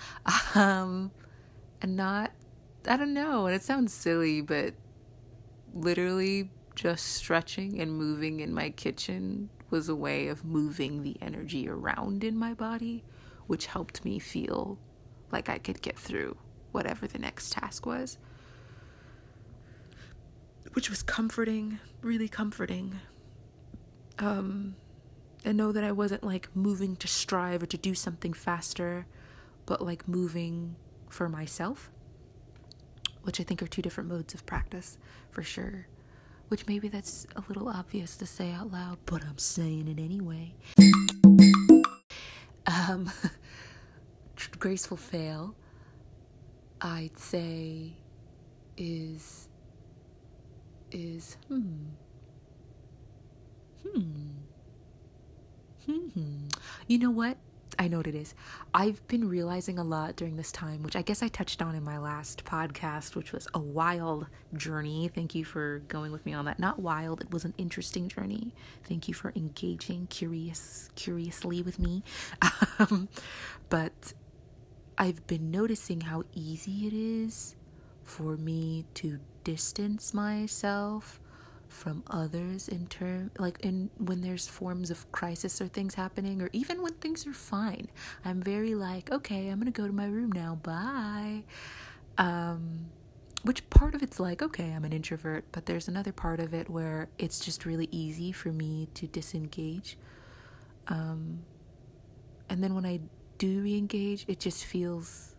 Um, 0.55 1.13
and 1.81 1.97
not, 1.97 2.33
I 2.87 2.97
don't 2.97 3.15
know, 3.15 3.47
and 3.47 3.55
it 3.55 3.63
sounds 3.63 3.93
silly, 3.93 4.41
but 4.41 4.75
literally 5.73 6.51
just 6.75 7.07
stretching 7.07 7.81
and 7.81 7.93
moving 7.93 8.41
in 8.41 8.53
my 8.53 8.71
kitchen 8.71 9.49
was 9.71 9.89
a 9.89 9.95
way 9.95 10.29
of 10.29 10.45
moving 10.45 11.03
the 11.03 11.17
energy 11.23 11.69
around 11.69 12.25
in 12.25 12.37
my 12.37 12.53
body, 12.53 13.05
which 13.51 13.67
helped 13.67 14.05
me 14.05 14.21
feel 14.21 14.79
like 15.33 15.49
I 15.49 15.59
could 15.59 15.83
get 15.83 15.99
through 15.99 16.37
whatever 16.71 17.09
the 17.09 17.19
next 17.19 17.53
task 17.55 17.85
was. 17.85 18.17
Which 20.75 20.89
was 20.89 21.03
comforting, 21.03 21.81
really 22.01 22.29
comforting. 22.29 23.01
Um, 24.21 24.77
and 25.45 25.59
know 25.59 25.73
that 25.73 25.83
I 25.83 25.91
wasn't 25.91 26.23
like 26.23 26.49
moving 26.55 26.95
to 26.95 27.09
strive 27.09 27.65
or 27.65 27.67
to 27.67 27.77
do 27.77 27.93
something 27.93 28.33
faster, 28.33 29.07
but 29.67 29.83
like 29.85 30.07
moving 30.07 30.77
for 31.09 31.29
myself, 31.29 31.91
which 33.23 33.41
I 33.41 33.43
think 33.43 33.65
are 33.65 33.67
two 33.67 33.83
different 33.83 34.09
modes 34.09 34.33
of 34.33 34.47
practice 34.47 34.97
for 35.33 35.43
sure 35.43 35.89
which 36.47 36.67
maybe 36.67 36.89
that's 36.89 37.29
a 37.37 37.45
little 37.47 37.69
obvious 37.69 38.17
to 38.17 38.27
say 38.27 38.51
out 38.51 38.73
loud, 38.73 38.99
but 39.07 39.23
I'm 39.25 39.39
saying 39.39 39.87
it 39.87 40.01
anyway. 40.03 40.53
Um, 42.67 43.11
graceful 44.61 44.97
fail, 44.97 45.55
I'd 46.81 47.19
say, 47.19 47.93
is 48.77 49.49
is 50.93 51.37
hmm 51.49 51.91
hmm 53.87 54.29
hmm. 55.87 56.47
You 56.87 56.99
know 56.99 57.11
what? 57.11 57.37
I 57.79 57.89
know 57.89 57.99
what 57.99 58.07
it 58.07 58.15
is. 58.15 58.35
I've 58.75 59.07
been 59.09 59.27
realizing 59.29 59.79
a 59.79 59.85
lot 59.85 60.15
during 60.17 60.37
this 60.37 60.53
time, 60.53 60.83
which 60.83 60.97
I 60.97 61.03
guess 61.03 61.23
I 61.23 61.29
touched 61.29 61.63
on 61.63 61.75
in 61.75 61.83
my 61.83 61.97
last 61.97 62.45
podcast, 62.45 63.17
which 63.17 63.33
was 63.33 63.49
a 63.55 63.59
wild 63.59 64.27
journey. 64.55 65.11
Thank 65.15 65.35
you 65.35 65.45
for 65.47 65.79
going 65.89 66.13
with 66.13 66.27
me 66.27 66.35
on 66.35 66.45
that. 66.45 66.59
Not 66.59 66.79
wild, 66.81 67.23
it 67.23 67.31
was 67.31 67.45
an 67.47 67.55
interesting 67.57 68.09
journey. 68.09 68.55
Thank 68.85 69.09
you 69.09 69.15
for 69.15 69.33
engaging 69.35 70.09
curious 70.09 70.91
curiously 70.95 71.63
with 71.63 71.79
me. 71.79 72.03
Um, 72.79 73.09
but 73.69 74.15
I've 75.01 75.27
been 75.27 75.51
noticing 75.51 76.03
how 76.03 76.25
easy 76.35 76.87
it 76.87 76.93
is 76.93 77.57
for 78.05 78.37
me 78.37 78.85
to 78.97 79.19
distance 79.45 80.13
myself 80.13 81.19
from 81.69 82.03
others 82.11 82.69
in 82.69 82.87
term 82.89 83.31
like 83.39 83.59
in 83.61 83.89
when 83.97 84.21
there's 84.21 84.47
forms 84.47 84.91
of 84.91 85.11
crisis 85.11 85.59
or 85.63 85.69
things 85.69 85.95
happening 85.95 86.43
or 86.43 86.51
even 86.53 86.83
when 86.83 86.93
things 86.95 87.27
are 87.27 87.33
fine. 87.33 87.89
I'm 88.27 88.43
very 88.43 88.75
like 88.75 89.11
okay 89.11 89.49
i'm 89.49 89.59
gonna 89.59 89.71
go 89.71 89.87
to 89.87 89.93
my 89.93 90.05
room 90.05 90.33
now 90.33 90.57
bye. 90.63 91.45
Um 92.19 92.91
which 93.43 93.71
part 93.71 93.95
of 93.95 94.03
it's 94.03 94.21
like 94.21 94.43
okay 94.43 94.73
i'm 94.73 94.85
an 94.85 94.93
introvert 94.93 95.47
but 95.51 95.65
there's 95.65 95.89
another 95.89 96.13
part 96.13 96.41
of 96.41 96.53
it 96.53 96.69
where 96.69 97.09
it's 97.17 97.41
just 97.43 97.65
really 97.65 97.89
easy 97.91 98.33
for 98.33 98.53
me 98.53 98.89
to 98.93 99.07
disengage. 99.07 99.97
Um 100.89 101.45
and 102.51 102.63
then 102.63 102.75
when 102.75 102.85
i 102.85 103.01
do 103.41 103.63
re-engage 103.63 104.25
it 104.29 104.39
just 104.39 104.65
feels 104.65 105.35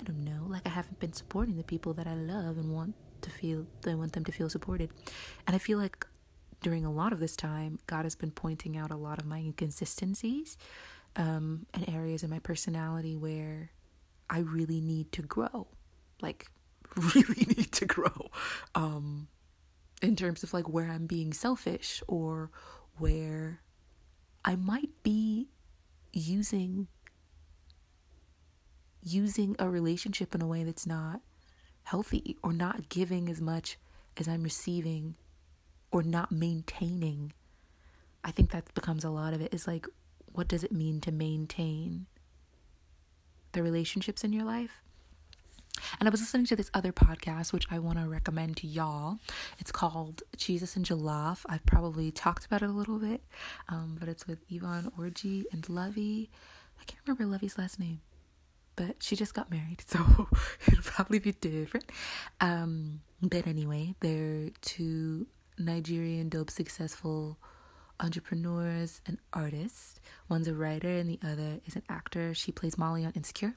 i 0.00 0.04
don't 0.04 0.24
know 0.24 0.44
like 0.48 0.66
i 0.66 0.70
haven't 0.70 0.98
been 1.00 1.12
supporting 1.12 1.56
the 1.56 1.64
people 1.64 1.92
that 1.92 2.06
i 2.06 2.14
love 2.14 2.56
and 2.56 2.72
want 2.72 2.94
to 3.26 3.30
feel 3.30 3.66
I 3.86 3.94
want 3.94 4.12
them 4.12 4.24
to 4.24 4.32
feel 4.32 4.48
supported. 4.48 4.90
And 5.46 5.54
I 5.54 5.58
feel 5.58 5.78
like 5.78 6.06
during 6.62 6.84
a 6.84 6.92
lot 6.92 7.12
of 7.12 7.20
this 7.20 7.36
time, 7.36 7.78
God 7.86 8.04
has 8.04 8.14
been 8.14 8.30
pointing 8.30 8.76
out 8.76 8.90
a 8.90 8.96
lot 8.96 9.18
of 9.18 9.26
my 9.26 9.38
inconsistencies 9.38 10.56
um, 11.16 11.66
and 11.74 11.88
areas 11.88 12.22
in 12.22 12.30
my 12.30 12.38
personality 12.38 13.16
where 13.16 13.70
I 14.30 14.38
really 14.38 14.80
need 14.80 15.12
to 15.12 15.22
grow. 15.22 15.68
Like, 16.20 16.50
really 17.14 17.46
need 17.56 17.72
to 17.72 17.84
grow. 17.84 18.30
Um, 18.74 19.28
in 20.02 20.16
terms 20.16 20.42
of 20.42 20.52
like 20.52 20.68
where 20.68 20.90
I'm 20.90 21.06
being 21.06 21.32
selfish 21.32 22.02
or 22.06 22.50
where 22.98 23.60
I 24.44 24.56
might 24.56 24.90
be 25.02 25.35
using 26.28 26.88
using 29.02 29.54
a 29.58 29.68
relationship 29.68 30.34
in 30.34 30.42
a 30.42 30.46
way 30.46 30.64
that's 30.64 30.86
not 30.86 31.20
healthy 31.84 32.36
or 32.42 32.52
not 32.52 32.88
giving 32.88 33.28
as 33.28 33.40
much 33.40 33.78
as 34.16 34.26
I'm 34.26 34.42
receiving 34.42 35.14
or 35.92 36.02
not 36.02 36.32
maintaining. 36.32 37.32
I 38.24 38.32
think 38.32 38.50
that 38.50 38.74
becomes 38.74 39.04
a 39.04 39.10
lot 39.10 39.32
of 39.32 39.40
it 39.40 39.54
is 39.54 39.68
like, 39.68 39.86
what 40.32 40.48
does 40.48 40.64
it 40.64 40.72
mean 40.72 41.00
to 41.02 41.12
maintain 41.12 42.06
the 43.52 43.62
relationships 43.62 44.24
in 44.24 44.32
your 44.32 44.44
life? 44.44 44.82
And 45.98 46.08
I 46.08 46.10
was 46.10 46.20
listening 46.20 46.46
to 46.46 46.56
this 46.56 46.70
other 46.74 46.92
podcast, 46.92 47.52
which 47.52 47.66
I 47.70 47.78
want 47.78 47.98
to 47.98 48.08
recommend 48.08 48.56
to 48.58 48.66
y'all. 48.66 49.18
It's 49.58 49.72
called 49.72 50.22
Jesus 50.36 50.76
and 50.76 50.84
Jollof. 50.84 51.40
I've 51.48 51.66
probably 51.66 52.10
talked 52.10 52.46
about 52.46 52.62
it 52.62 52.68
a 52.68 52.72
little 52.72 52.98
bit, 52.98 53.22
um, 53.68 53.96
but 53.98 54.08
it's 54.08 54.26
with 54.26 54.38
Yvonne 54.50 54.90
Orji 54.98 55.44
and 55.52 55.62
Luvvie. 55.62 56.28
I 56.80 56.84
can't 56.84 57.00
remember 57.06 57.38
Luvvie's 57.38 57.58
last 57.58 57.78
name 57.78 58.00
but 58.76 59.02
she 59.02 59.16
just 59.16 59.32
got 59.32 59.50
married, 59.50 59.82
so 59.86 60.28
it'll 60.68 60.82
probably 60.82 61.18
be 61.18 61.32
different. 61.32 61.90
Um, 62.40 63.00
but 63.22 63.46
anyway, 63.46 63.94
they're 64.00 64.50
two 64.60 65.26
Nigerian 65.58 66.28
dope 66.28 66.50
successful 66.50 67.38
entrepreneurs 67.98 69.00
and 69.06 69.18
artists. 69.32 70.00
One's 70.28 70.48
a 70.48 70.54
writer 70.54 70.90
and 70.90 71.08
the 71.08 71.18
other 71.24 71.60
is 71.64 71.76
an 71.76 71.82
actor. 71.88 72.34
She 72.34 72.52
plays 72.52 72.76
Molly 72.76 73.04
on 73.04 73.12
Insecure. 73.12 73.56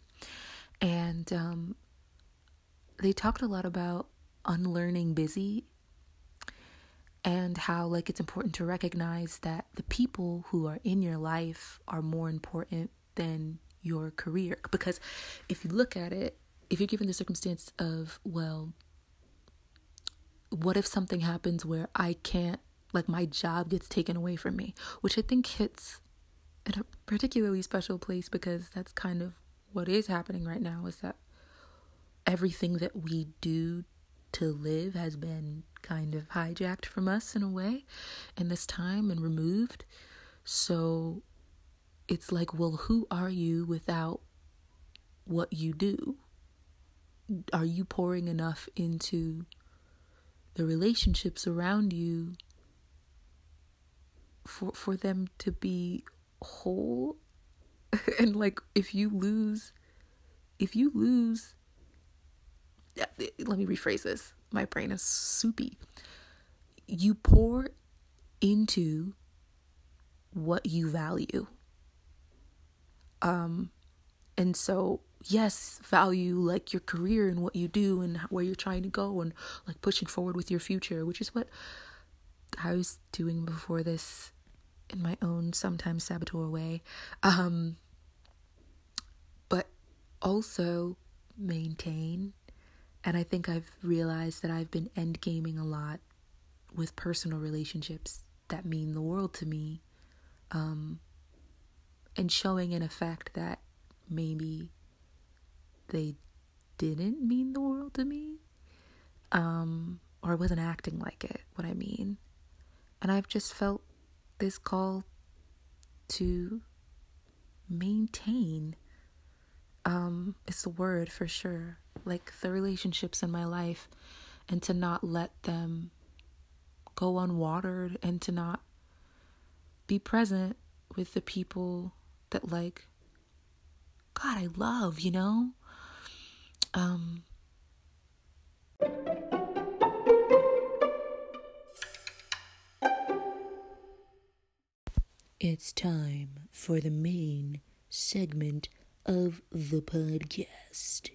And 0.82 1.32
um, 1.34 1.76
they 3.02 3.14
talked 3.14 3.42
a 3.42 3.48
lot 3.48 3.66
about 3.66 4.08
unlearning 4.46 5.14
busy 5.14 5.66
and 7.24 7.58
how 7.58 7.86
like 7.86 8.10
it's 8.10 8.20
important 8.20 8.54
to 8.56 8.66
recognize 8.66 9.40
that 9.40 9.66
the 9.76 9.84
people 9.84 10.46
who 10.50 10.68
are 10.68 10.80
in 10.84 11.02
your 11.02 11.18
life 11.18 11.80
are 11.88 12.02
more 12.02 12.30
important 12.30 12.90
than 13.16 13.60
your 13.82 14.12
career. 14.12 14.58
Because 14.72 15.00
if 15.48 15.64
you 15.64 15.72
look 15.72 15.96
at 15.98 16.14
it, 16.14 16.38
if 16.70 16.80
you're 16.80 16.88
given 16.88 17.08
the 17.08 17.14
circumstance 17.14 17.72
of, 17.80 18.20
well, 18.24 18.74
what 20.50 20.78
if 20.78 20.88
something 20.88 21.22
happens 21.22 21.66
where 21.66 21.90
I 21.96 22.16
can't, 22.24 22.60
like 22.94 23.08
my 23.08 23.26
job 23.26 23.70
gets 23.70 23.88
taken 23.88 24.16
away 24.16 24.36
from 24.36 24.56
me, 24.56 24.74
which 25.02 25.18
I 25.18 25.22
think 25.22 25.46
hits 25.46 26.00
in 26.66 26.80
a 26.80 26.86
particularly 27.06 27.62
special 27.62 27.98
place 27.98 28.30
because 28.30 28.70
that's 28.70 28.92
kind 28.92 29.22
of 29.22 29.34
what 29.72 29.88
is 29.88 30.08
happening 30.08 30.46
right 30.46 30.62
now 30.62 30.86
is 30.88 30.98
that 30.98 31.16
everything 32.30 32.74
that 32.78 32.96
we 32.96 33.28
do 33.42 33.84
to 34.32 34.54
live 34.54 34.94
has 34.94 35.16
been 35.16 35.64
kind 35.82 36.14
of 36.14 36.30
hijacked 36.30 36.86
from 36.86 37.08
us 37.08 37.36
in 37.36 37.42
a 37.42 37.50
way 37.50 37.84
in 38.38 38.50
this 38.50 38.68
time 38.68 39.10
and 39.10 39.20
removed. 39.20 39.84
So 40.44 41.24
it's 42.08 42.32
like, 42.32 42.54
well, 42.54 42.82
who 42.84 43.08
are 43.10 43.32
you 43.32 43.66
without 43.66 44.22
what 45.26 45.52
you 45.52 45.74
do? 45.74 46.18
Are 47.52 47.66
you 47.66 47.84
pouring 47.84 48.28
enough 48.28 48.70
into 48.76 49.46
the 50.54 50.66
relationships 50.66 51.48
around 51.48 51.94
you 51.94 52.36
for 54.46 54.72
for 54.74 54.96
them 54.96 55.30
to 55.40 55.52
be 55.52 56.04
whole? 56.44 57.18
and 58.20 58.36
like 58.36 58.60
if 58.76 58.94
you 58.94 59.10
lose 59.10 59.74
if 60.60 60.76
you 60.76 60.92
lose 60.94 61.56
let 63.18 63.58
me 63.58 63.66
rephrase 63.66 64.04
this. 64.04 64.34
My 64.52 64.66
brain 64.66 64.92
is 64.92 65.02
soupy. 65.02 65.78
You 66.88 67.14
pour 67.14 67.70
into 68.42 69.14
what 70.34 70.66
you 70.66 70.90
value. 70.90 71.48
Um 73.22 73.72
and 74.38 74.56
so 74.56 75.02
yes, 75.26 75.80
value 75.84 76.36
like 76.36 76.72
your 76.74 76.80
career 76.80 77.28
and 77.28 77.42
what 77.42 77.56
you 77.56 77.68
do 77.68 78.02
and 78.02 78.18
where 78.30 78.44
you're 78.44 78.56
trying 78.56 78.84
to 78.84 78.90
go 78.90 79.22
and 79.22 79.34
like 79.68 79.82
pushing 79.82 80.08
forward 80.08 80.36
with 80.36 80.50
your 80.50 80.60
future, 80.60 81.06
which 81.06 81.22
is 81.22 81.36
what 81.36 81.48
I 82.64 82.74
was 82.74 83.00
doing 83.12 83.46
before 83.46 83.84
this 83.84 84.32
in 84.90 85.02
my 85.02 85.18
own 85.22 85.54
sometimes 85.54 86.06
saboteur 86.06 86.48
way. 86.48 86.82
Um 87.22 87.76
but 89.50 89.68
also 90.22 90.98
maintain 91.38 92.34
and 93.04 93.16
I 93.16 93.24
think 93.24 93.48
I've 93.48 93.72
realized 93.82 94.42
that 94.42 94.52
I've 94.52 94.72
been 94.72 94.90
end 94.96 95.22
gaming 95.22 95.58
a 95.58 95.64
lot 95.64 96.00
with 96.76 96.96
personal 96.96 97.40
relationships 97.40 98.22
that 98.50 98.66
mean 98.66 98.94
the 98.94 99.02
world 99.02 99.34
to 99.36 99.46
me. 99.46 99.82
Um, 100.52 101.00
and 102.18 102.32
showing 102.32 102.72
in 102.72 102.82
effect 102.82 103.32
that 103.36 103.60
maybe 104.10 104.70
they 105.90 106.16
didn't 106.78 107.26
mean 107.26 107.54
the 107.54 107.62
world 107.62 107.94
to 107.94 108.06
me. 108.06 108.40
Um, 109.32 110.00
or 110.22 110.34
I 110.34 110.36
wasn't 110.36 110.60
acting 110.60 111.00
like 111.00 111.24
it, 111.24 111.42
what 111.56 111.66
I 111.66 111.74
mean. 111.74 112.18
And 113.02 113.12
I've 113.12 113.28
just 113.28 113.54
felt 113.54 113.82
this 114.40 114.58
call 114.58 115.06
to 116.10 116.62
maintain 117.70 118.76
um, 119.86 120.36
it's 120.48 120.64
the 120.64 120.70
word 120.70 121.12
for 121.12 121.28
sure 121.28 121.80
like 122.06 122.32
the 122.42 122.52
relationships 122.52 123.24
in 123.24 123.32
my 123.32 123.46
life 123.46 123.88
and 124.48 124.62
to 124.64 124.74
not 124.74 125.04
let 125.04 125.44
them 125.44 125.92
go 126.96 127.20
unwatered 127.20 127.98
and 128.02 128.22
to 128.22 128.32
not 128.32 128.62
be 129.88 130.00
present 130.00 130.56
with 130.96 131.14
the 131.14 131.22
people 131.22 131.94
that 132.32 132.52
like 132.52 132.86
god 134.14 134.38
i 134.38 134.48
love 134.56 135.00
you 135.00 135.12
know? 135.12 135.50
Um 136.74 137.24
it's 145.40 145.72
time 145.72 146.42
for 146.52 146.80
the 146.80 146.90
main 146.90 147.62
segment 147.90 148.70
of 149.06 149.42
the 149.52 149.82
podcast 149.82 151.10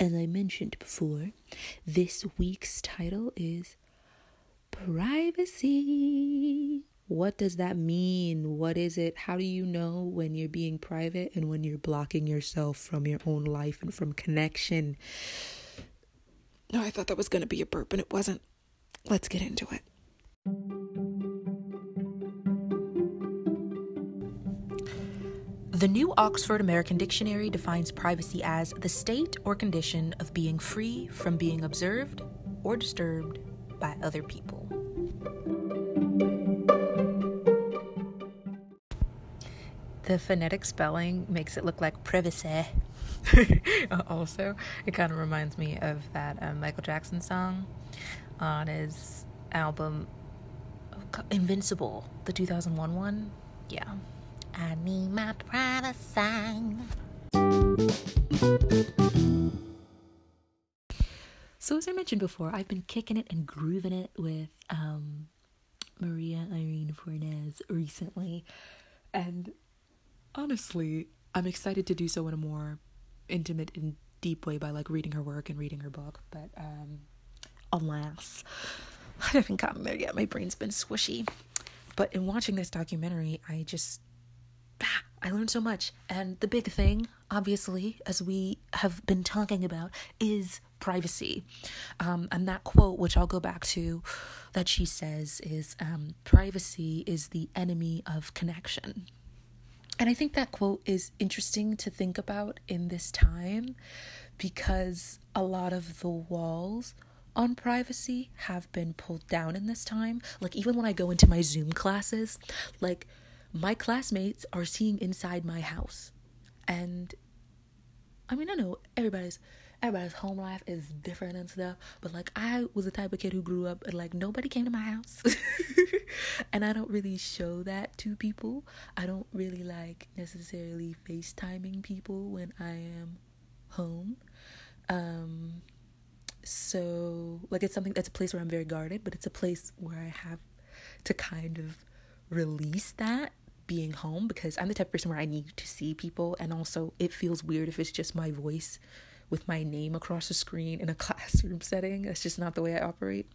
as 0.00 0.14
I 0.14 0.24
mentioned 0.26 0.76
before, 0.78 1.32
this 1.86 2.24
week's 2.38 2.80
title 2.80 3.32
is 3.36 3.76
Privacy. 4.70 6.06
What 7.06 7.36
does 7.36 7.56
that 7.56 7.76
mean? 7.76 8.56
What 8.56 8.78
is 8.78 8.96
it? 8.96 9.18
How 9.18 9.36
do 9.36 9.44
you 9.44 9.66
know 9.66 10.00
when 10.02 10.34
you're 10.34 10.48
being 10.48 10.78
private 10.78 11.32
and 11.34 11.50
when 11.50 11.64
you're 11.64 11.76
blocking 11.76 12.26
yourself 12.26 12.78
from 12.78 13.06
your 13.06 13.20
own 13.26 13.44
life 13.44 13.82
and 13.82 13.92
from 13.92 14.14
connection? 14.14 14.96
No, 16.72 16.80
I 16.80 16.90
thought 16.90 17.08
that 17.08 17.18
was 17.18 17.28
going 17.28 17.42
to 17.42 17.48
be 17.48 17.60
a 17.60 17.66
burp 17.66 17.92
and 17.92 18.00
it 18.00 18.10
wasn't. 18.10 18.40
Let's 19.08 19.28
get 19.28 19.42
into 19.42 19.66
it. 19.70 19.82
The 25.80 25.88
new 25.88 26.12
Oxford 26.18 26.60
American 26.60 26.98
Dictionary 26.98 27.48
defines 27.48 27.90
privacy 27.90 28.42
as 28.42 28.74
the 28.76 28.88
state 28.90 29.38
or 29.46 29.54
condition 29.54 30.14
of 30.20 30.34
being 30.34 30.58
free 30.58 31.06
from 31.06 31.38
being 31.38 31.64
observed 31.64 32.20
or 32.62 32.76
disturbed 32.76 33.38
by 33.80 33.96
other 34.02 34.22
people. 34.22 34.68
The 40.02 40.18
phonetic 40.18 40.66
spelling 40.66 41.24
makes 41.30 41.56
it 41.56 41.64
look 41.64 41.80
like 41.80 42.04
privacy. 42.04 42.66
also, 44.06 44.56
it 44.84 44.92
kind 44.92 45.10
of 45.10 45.16
reminds 45.16 45.56
me 45.56 45.78
of 45.80 46.12
that 46.12 46.36
um, 46.42 46.60
Michael 46.60 46.82
Jackson 46.82 47.22
song 47.22 47.66
on 48.38 48.66
his 48.66 49.24
album 49.52 50.08
Invincible, 51.30 52.04
the 52.26 52.34
2001 52.34 52.94
one. 52.94 53.30
Yeah. 53.70 53.94
I 54.60 54.76
need 54.84 55.10
my 55.10 55.32
privacy. 55.32 56.76
So, 61.58 61.76
as 61.76 61.88
I 61.88 61.92
mentioned 61.92 62.20
before, 62.20 62.50
I've 62.54 62.68
been 62.68 62.82
kicking 62.86 63.16
it 63.16 63.26
and 63.30 63.46
grooving 63.46 63.92
it 63.92 64.10
with 64.18 64.48
um, 64.68 65.28
Maria 65.98 66.46
Irene 66.52 66.92
Fornes 66.92 67.62
recently. 67.68 68.44
And 69.14 69.52
honestly, 70.34 71.08
I'm 71.34 71.46
excited 71.46 71.86
to 71.86 71.94
do 71.94 72.08
so 72.08 72.28
in 72.28 72.34
a 72.34 72.36
more 72.36 72.78
intimate 73.28 73.70
and 73.74 73.96
deep 74.20 74.46
way 74.46 74.58
by 74.58 74.70
like 74.70 74.90
reading 74.90 75.12
her 75.12 75.22
work 75.22 75.48
and 75.48 75.58
reading 75.58 75.80
her 75.80 75.90
book. 75.90 76.20
But 76.30 76.50
um, 76.56 77.00
alas, 77.72 78.44
I 79.22 79.28
haven't 79.28 79.60
gotten 79.60 79.84
there 79.84 79.96
yet. 79.96 80.14
My 80.14 80.26
brain's 80.26 80.54
been 80.54 80.70
swishy. 80.70 81.28
But 81.96 82.14
in 82.14 82.26
watching 82.26 82.56
this 82.56 82.70
documentary, 82.70 83.40
I 83.48 83.62
just 83.62 84.00
I 85.22 85.30
learned 85.30 85.50
so 85.50 85.60
much. 85.60 85.92
And 86.08 86.40
the 86.40 86.48
big 86.48 86.70
thing, 86.70 87.06
obviously, 87.30 88.00
as 88.06 88.22
we 88.22 88.58
have 88.74 89.04
been 89.06 89.22
talking 89.22 89.64
about, 89.64 89.90
is 90.18 90.60
privacy. 90.78 91.44
Um, 91.98 92.28
and 92.32 92.48
that 92.48 92.64
quote, 92.64 92.98
which 92.98 93.16
I'll 93.16 93.26
go 93.26 93.40
back 93.40 93.64
to, 93.66 94.02
that 94.54 94.68
she 94.68 94.86
says 94.86 95.40
is 95.44 95.76
um, 95.80 96.14
privacy 96.24 97.04
is 97.06 97.28
the 97.28 97.48
enemy 97.54 98.02
of 98.06 98.34
connection. 98.34 99.06
And 99.98 100.08
I 100.08 100.14
think 100.14 100.32
that 100.32 100.50
quote 100.50 100.80
is 100.86 101.12
interesting 101.18 101.76
to 101.76 101.90
think 101.90 102.16
about 102.16 102.58
in 102.66 102.88
this 102.88 103.10
time 103.10 103.76
because 104.38 105.18
a 105.34 105.42
lot 105.42 105.74
of 105.74 106.00
the 106.00 106.08
walls 106.08 106.94
on 107.36 107.54
privacy 107.54 108.30
have 108.46 108.72
been 108.72 108.94
pulled 108.94 109.26
down 109.26 109.54
in 109.54 109.66
this 109.66 109.84
time. 109.84 110.22
Like, 110.40 110.56
even 110.56 110.74
when 110.74 110.86
I 110.86 110.92
go 110.92 111.10
into 111.10 111.28
my 111.28 111.42
Zoom 111.42 111.72
classes, 111.72 112.38
like, 112.80 113.06
my 113.52 113.74
classmates 113.74 114.46
are 114.52 114.64
seeing 114.64 114.98
inside 115.00 115.44
my 115.44 115.60
house. 115.60 116.12
And 116.68 117.14
I 118.28 118.36
mean, 118.36 118.50
I 118.50 118.54
know 118.54 118.78
everybody's 118.96 119.38
everybody's 119.82 120.12
home 120.12 120.38
life 120.38 120.62
is 120.66 120.86
different 120.88 121.36
and 121.36 121.48
stuff, 121.48 121.76
but 122.00 122.12
like 122.12 122.30
I 122.36 122.66
was 122.74 122.84
the 122.84 122.90
type 122.90 123.12
of 123.12 123.18
kid 123.18 123.32
who 123.32 123.42
grew 123.42 123.66
up 123.66 123.82
and 123.84 123.94
like 123.94 124.14
nobody 124.14 124.48
came 124.48 124.64
to 124.66 124.70
my 124.70 124.78
house. 124.78 125.22
and 126.52 126.64
I 126.64 126.72
don't 126.72 126.90
really 126.90 127.16
show 127.16 127.62
that 127.62 127.96
to 127.98 128.14
people. 128.14 128.66
I 128.96 129.06
don't 129.06 129.26
really 129.32 129.64
like 129.64 130.08
necessarily 130.16 130.94
FaceTiming 131.08 131.82
people 131.82 132.28
when 132.28 132.52
I 132.60 132.70
am 132.70 133.18
home. 133.70 134.16
Um 134.88 135.62
so 136.44 137.40
like 137.50 137.62
it's 137.62 137.74
something 137.74 137.92
that's 137.92 138.08
a 138.08 138.12
place 138.12 138.32
where 138.32 138.42
I'm 138.42 138.48
very 138.48 138.64
guarded, 138.64 139.02
but 139.02 139.14
it's 139.14 139.26
a 139.26 139.30
place 139.30 139.72
where 139.76 139.98
I 139.98 140.12
have 140.28 140.38
to 141.04 141.14
kind 141.14 141.58
of 141.58 141.84
release 142.28 142.92
that 142.92 143.32
being 143.70 143.92
home 143.92 144.26
because 144.26 144.58
I'm 144.58 144.66
the 144.66 144.74
type 144.74 144.88
of 144.88 144.92
person 144.92 145.10
where 145.10 145.20
I 145.20 145.26
need 145.26 145.56
to 145.56 145.64
see 145.64 145.94
people 145.94 146.36
and 146.40 146.52
also 146.52 146.92
it 146.98 147.12
feels 147.12 147.44
weird 147.44 147.68
if 147.68 147.78
it's 147.78 147.92
just 147.92 148.16
my 148.16 148.32
voice 148.32 148.80
with 149.30 149.46
my 149.46 149.62
name 149.62 149.94
across 149.94 150.26
the 150.26 150.34
screen 150.34 150.80
in 150.80 150.88
a 150.88 150.94
classroom 151.06 151.60
setting. 151.60 152.02
That's 152.02 152.20
just 152.20 152.36
not 152.36 152.56
the 152.56 152.62
way 152.62 152.76
I 152.76 152.80
operate. 152.80 153.30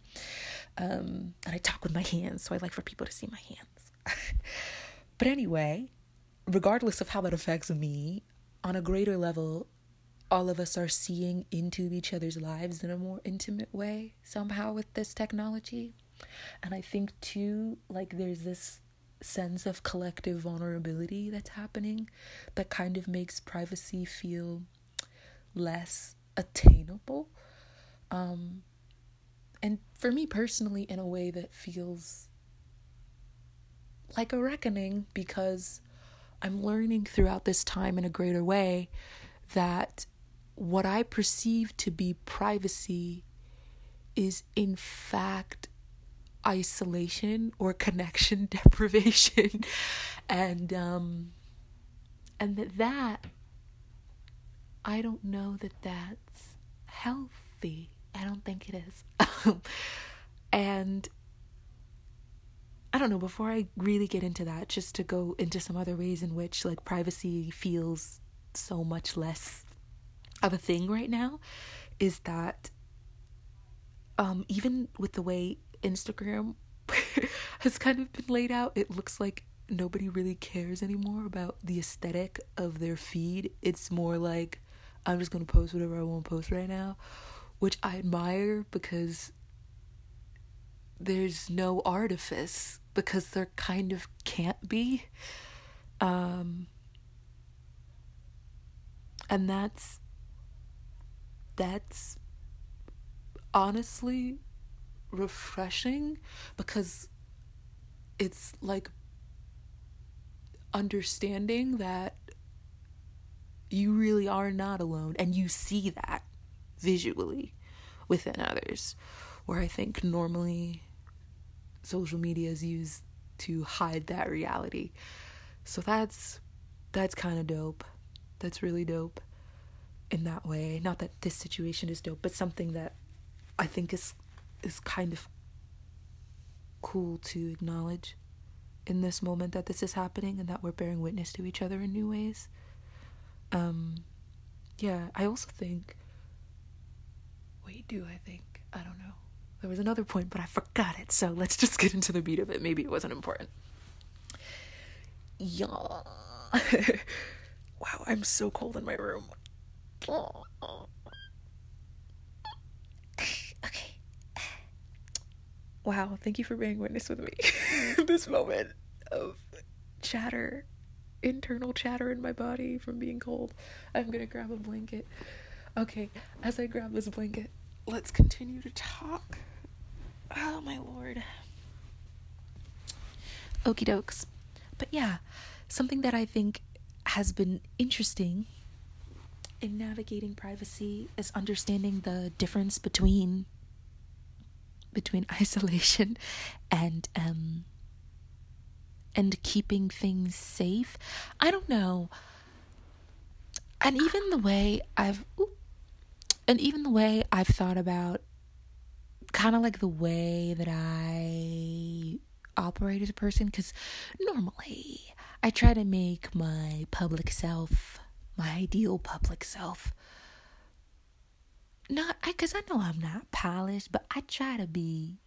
Um, 0.76 1.32
and 1.46 1.54
I 1.54 1.56
talk 1.56 1.82
with 1.82 1.94
my 1.94 2.02
hands, 2.02 2.42
so 2.42 2.54
I 2.54 2.58
like 2.58 2.74
for 2.74 2.82
people 2.82 3.06
to 3.06 3.12
see 3.12 3.30
my 3.32 3.38
hands. 3.48 4.24
but 5.16 5.26
anyway, 5.26 5.88
regardless 6.46 7.00
of 7.00 7.08
how 7.08 7.22
that 7.22 7.32
affects 7.32 7.70
me, 7.70 8.22
on 8.62 8.76
a 8.76 8.82
greater 8.82 9.16
level, 9.16 9.68
all 10.30 10.50
of 10.50 10.60
us 10.60 10.76
are 10.76 10.88
seeing 10.88 11.46
into 11.50 11.90
each 11.90 12.12
other's 12.12 12.38
lives 12.38 12.84
in 12.84 12.90
a 12.90 12.98
more 12.98 13.22
intimate 13.24 13.72
way 13.72 14.12
somehow 14.22 14.74
with 14.74 14.92
this 14.92 15.14
technology. 15.14 15.94
And 16.62 16.74
I 16.74 16.82
think, 16.82 17.18
too, 17.22 17.78
like 17.88 18.18
there's 18.18 18.42
this 18.42 18.80
sense 19.20 19.66
of 19.66 19.82
collective 19.82 20.40
vulnerability 20.40 21.30
that's 21.30 21.50
happening 21.50 22.08
that 22.54 22.68
kind 22.68 22.96
of 22.96 23.08
makes 23.08 23.40
privacy 23.40 24.04
feel 24.04 24.62
less 25.54 26.14
attainable. 26.36 27.28
Um, 28.10 28.62
and 29.62 29.78
for 29.94 30.12
me 30.12 30.26
personally, 30.26 30.82
in 30.82 30.98
a 30.98 31.06
way 31.06 31.30
that 31.30 31.52
feels 31.52 32.28
like 34.16 34.32
a 34.32 34.38
reckoning 34.40 35.06
because 35.14 35.80
I'm 36.42 36.62
learning 36.62 37.06
throughout 37.06 37.44
this 37.44 37.64
time 37.64 37.98
in 37.98 38.04
a 38.04 38.10
greater 38.10 38.44
way 38.44 38.88
that 39.54 40.06
what 40.54 40.86
I 40.86 41.02
perceive 41.02 41.76
to 41.78 41.90
be 41.90 42.16
privacy 42.24 43.24
is 44.14 44.42
in 44.54 44.76
fact 44.76 45.68
isolation 46.46 47.52
or 47.58 47.72
connection 47.72 48.46
deprivation 48.50 49.62
and 50.28 50.72
um 50.72 51.32
and 52.38 52.56
that 52.56 52.76
that 52.78 53.26
I 54.84 55.02
don't 55.02 55.24
know 55.24 55.56
that 55.60 55.72
that's 55.82 56.54
healthy. 56.86 57.90
I 58.14 58.22
don't 58.22 58.44
think 58.44 58.68
it 58.68 58.82
is. 58.86 59.56
and 60.52 61.08
I 62.92 62.98
don't 62.98 63.10
know, 63.10 63.18
before 63.18 63.50
I 63.50 63.66
really 63.76 64.06
get 64.06 64.22
into 64.22 64.44
that, 64.44 64.68
just 64.68 64.94
to 64.94 65.02
go 65.02 65.34
into 65.38 65.58
some 65.58 65.76
other 65.76 65.96
ways 65.96 66.22
in 66.22 66.36
which 66.36 66.64
like 66.64 66.84
privacy 66.84 67.50
feels 67.50 68.20
so 68.54 68.84
much 68.84 69.16
less 69.16 69.64
of 70.42 70.52
a 70.52 70.56
thing 70.56 70.86
right 70.86 71.10
now 71.10 71.40
is 71.98 72.20
that 72.20 72.70
um 74.18 74.44
even 74.48 74.88
with 74.98 75.12
the 75.12 75.22
way 75.22 75.58
Instagram 75.82 76.54
has 77.60 77.78
kind 77.78 78.00
of 78.00 78.12
been 78.12 78.26
laid 78.28 78.52
out, 78.52 78.72
it 78.74 78.90
looks 78.90 79.20
like 79.20 79.44
nobody 79.68 80.08
really 80.08 80.34
cares 80.34 80.82
anymore 80.82 81.26
about 81.26 81.56
the 81.62 81.78
aesthetic 81.78 82.40
of 82.56 82.78
their 82.78 82.96
feed. 82.96 83.50
It's 83.62 83.90
more 83.90 84.18
like 84.18 84.60
I'm 85.04 85.18
just 85.18 85.30
gonna 85.30 85.44
post 85.44 85.74
whatever 85.74 85.98
I 85.98 86.02
want 86.02 86.24
to 86.24 86.28
post 86.28 86.50
right 86.50 86.68
now, 86.68 86.96
which 87.58 87.78
I 87.82 87.98
admire 87.98 88.64
because 88.70 89.32
there's 90.98 91.50
no 91.50 91.82
artifice 91.84 92.80
because 92.94 93.30
there 93.30 93.50
kind 93.56 93.92
of 93.92 94.08
can't 94.24 94.68
be. 94.68 95.04
Um, 96.00 96.66
and 99.28 99.48
that's 99.48 100.00
that's 101.56 102.18
honestly 103.52 104.38
refreshing 105.16 106.18
because 106.56 107.08
it's 108.18 108.52
like 108.60 108.90
understanding 110.72 111.78
that 111.78 112.14
you 113.70 113.92
really 113.92 114.28
are 114.28 114.50
not 114.50 114.80
alone 114.80 115.16
and 115.18 115.34
you 115.34 115.48
see 115.48 115.90
that 115.90 116.22
visually 116.78 117.54
within 118.08 118.40
others. 118.40 118.94
Where 119.46 119.60
i 119.60 119.68
think 119.68 120.02
normally 120.02 120.82
social 121.82 122.18
media 122.18 122.50
is 122.50 122.64
used 122.64 123.02
to 123.38 123.64
hide 123.64 124.06
that 124.08 124.30
reality. 124.30 124.90
So 125.64 125.80
that's 125.80 126.40
that's 126.92 127.14
kind 127.14 127.38
of 127.38 127.46
dope. 127.46 127.84
That's 128.38 128.62
really 128.62 128.84
dope 128.84 129.20
in 130.10 130.24
that 130.24 130.46
way. 130.46 130.80
Not 130.82 130.98
that 130.98 131.20
this 131.22 131.34
situation 131.34 131.88
is 131.88 132.00
dope 132.00 132.20
but 132.22 132.32
something 132.32 132.72
that 132.72 132.94
i 133.58 133.66
think 133.66 133.92
is 133.92 134.14
is 134.66 134.80
kind 134.80 135.12
of 135.12 135.28
cool 136.82 137.18
to 137.18 137.50
acknowledge 137.52 138.16
in 138.86 139.00
this 139.00 139.22
moment 139.22 139.52
that 139.52 139.66
this 139.66 139.82
is 139.82 139.94
happening 139.94 140.38
and 140.38 140.48
that 140.48 140.62
we're 140.62 140.72
bearing 140.72 141.00
witness 141.00 141.32
to 141.32 141.44
each 141.44 141.62
other 141.62 141.80
in 141.80 141.92
new 141.92 142.10
ways. 142.10 142.48
Um, 143.52 143.96
yeah, 144.78 145.08
I 145.14 145.24
also 145.24 145.48
think. 145.50 145.96
Wait, 147.66 147.88
do 147.88 148.04
I 148.08 148.18
think? 148.24 148.42
I 148.72 148.78
don't 148.78 148.98
know. 148.98 149.14
There 149.60 149.70
was 149.70 149.78
another 149.78 150.04
point, 150.04 150.30
but 150.30 150.40
I 150.40 150.44
forgot 150.44 150.98
it. 150.98 151.10
So 151.10 151.28
let's 151.28 151.56
just 151.56 151.78
get 151.78 151.94
into 151.94 152.12
the 152.12 152.22
beat 152.22 152.38
of 152.38 152.50
it. 152.50 152.62
Maybe 152.62 152.82
it 152.82 152.90
wasn't 152.90 153.12
important. 153.12 153.48
Yeah. 155.38 155.66
wow, 157.80 158.04
I'm 158.06 158.22
so 158.22 158.50
cold 158.50 158.76
in 158.76 158.84
my 158.84 158.94
room. 158.94 159.24
Wow, 165.86 166.18
thank 166.20 166.38
you 166.38 166.44
for 166.44 166.56
being 166.56 166.78
witness 166.78 167.08
with 167.08 167.20
me. 167.20 167.32
this 168.06 168.28
moment 168.28 168.70
of 169.12 169.36
chatter, 170.02 170.64
internal 171.22 171.72
chatter 171.72 172.10
in 172.10 172.20
my 172.20 172.32
body 172.32 172.76
from 172.76 172.98
being 172.98 173.20
cold. 173.20 173.54
I'm 173.94 174.10
gonna 174.10 174.26
grab 174.26 174.50
a 174.50 174.56
blanket. 174.56 175.06
Okay, 175.78 176.10
as 176.42 176.58
I 176.58 176.66
grab 176.66 176.92
this 176.92 177.08
blanket, 177.08 177.50
let's 177.86 178.10
continue 178.10 178.60
to 178.62 178.70
talk. 178.70 179.38
Oh 180.36 180.60
my 180.60 180.78
lord. 180.78 181.22
Okie 183.64 183.84
dokes. 183.84 184.26
But 184.78 184.88
yeah, 184.90 185.18
something 185.68 186.02
that 186.02 186.14
I 186.14 186.24
think 186.24 186.60
has 187.06 187.32
been 187.32 187.60
interesting 187.78 188.46
in 189.60 189.78
navigating 189.78 190.34
privacy 190.34 191.08
is 191.16 191.30
understanding 191.34 192.00
the 192.00 192.32
difference 192.38 192.78
between 192.78 193.46
between 194.96 195.26
isolation 195.40 196.16
and 196.70 197.08
um 197.14 197.64
and 199.14 199.42
keeping 199.42 199.88
things 199.88 200.34
safe. 200.34 200.98
I 201.38 201.50
don't 201.50 201.68
know. 201.68 202.10
And 203.80 203.96
even 203.96 204.30
the 204.30 204.38
way 204.38 204.80
I've 204.96 205.24
and 206.48 206.60
even 206.60 206.82
the 206.82 206.90
way 206.90 207.22
I've 207.30 207.46
thought 207.46 207.76
about 207.76 208.22
kind 209.32 209.54
of 209.54 209.62
like 209.62 209.78
the 209.80 209.88
way 209.88 210.54
that 210.56 210.68
I 210.68 212.18
operate 212.56 213.02
as 213.02 213.10
a 213.10 213.14
person 213.14 213.50
cuz 213.50 213.74
normally 214.18 215.14
I 215.42 215.50
try 215.50 215.74
to 215.74 215.84
make 215.84 216.34
my 216.34 216.86
public 216.90 217.30
self 217.30 217.98
my 218.36 218.50
ideal 218.64 218.98
public 218.98 219.44
self 219.44 219.92
not 221.88 222.16
because 222.24 222.54
I, 222.54 222.58
I 222.58 222.62
know 222.70 222.80
I'm 222.80 223.00
not 223.00 223.30
polished, 223.30 223.92
but 223.92 224.04
I 224.14 224.20
try 224.20 224.56
to 224.56 224.66
be. 224.66 225.18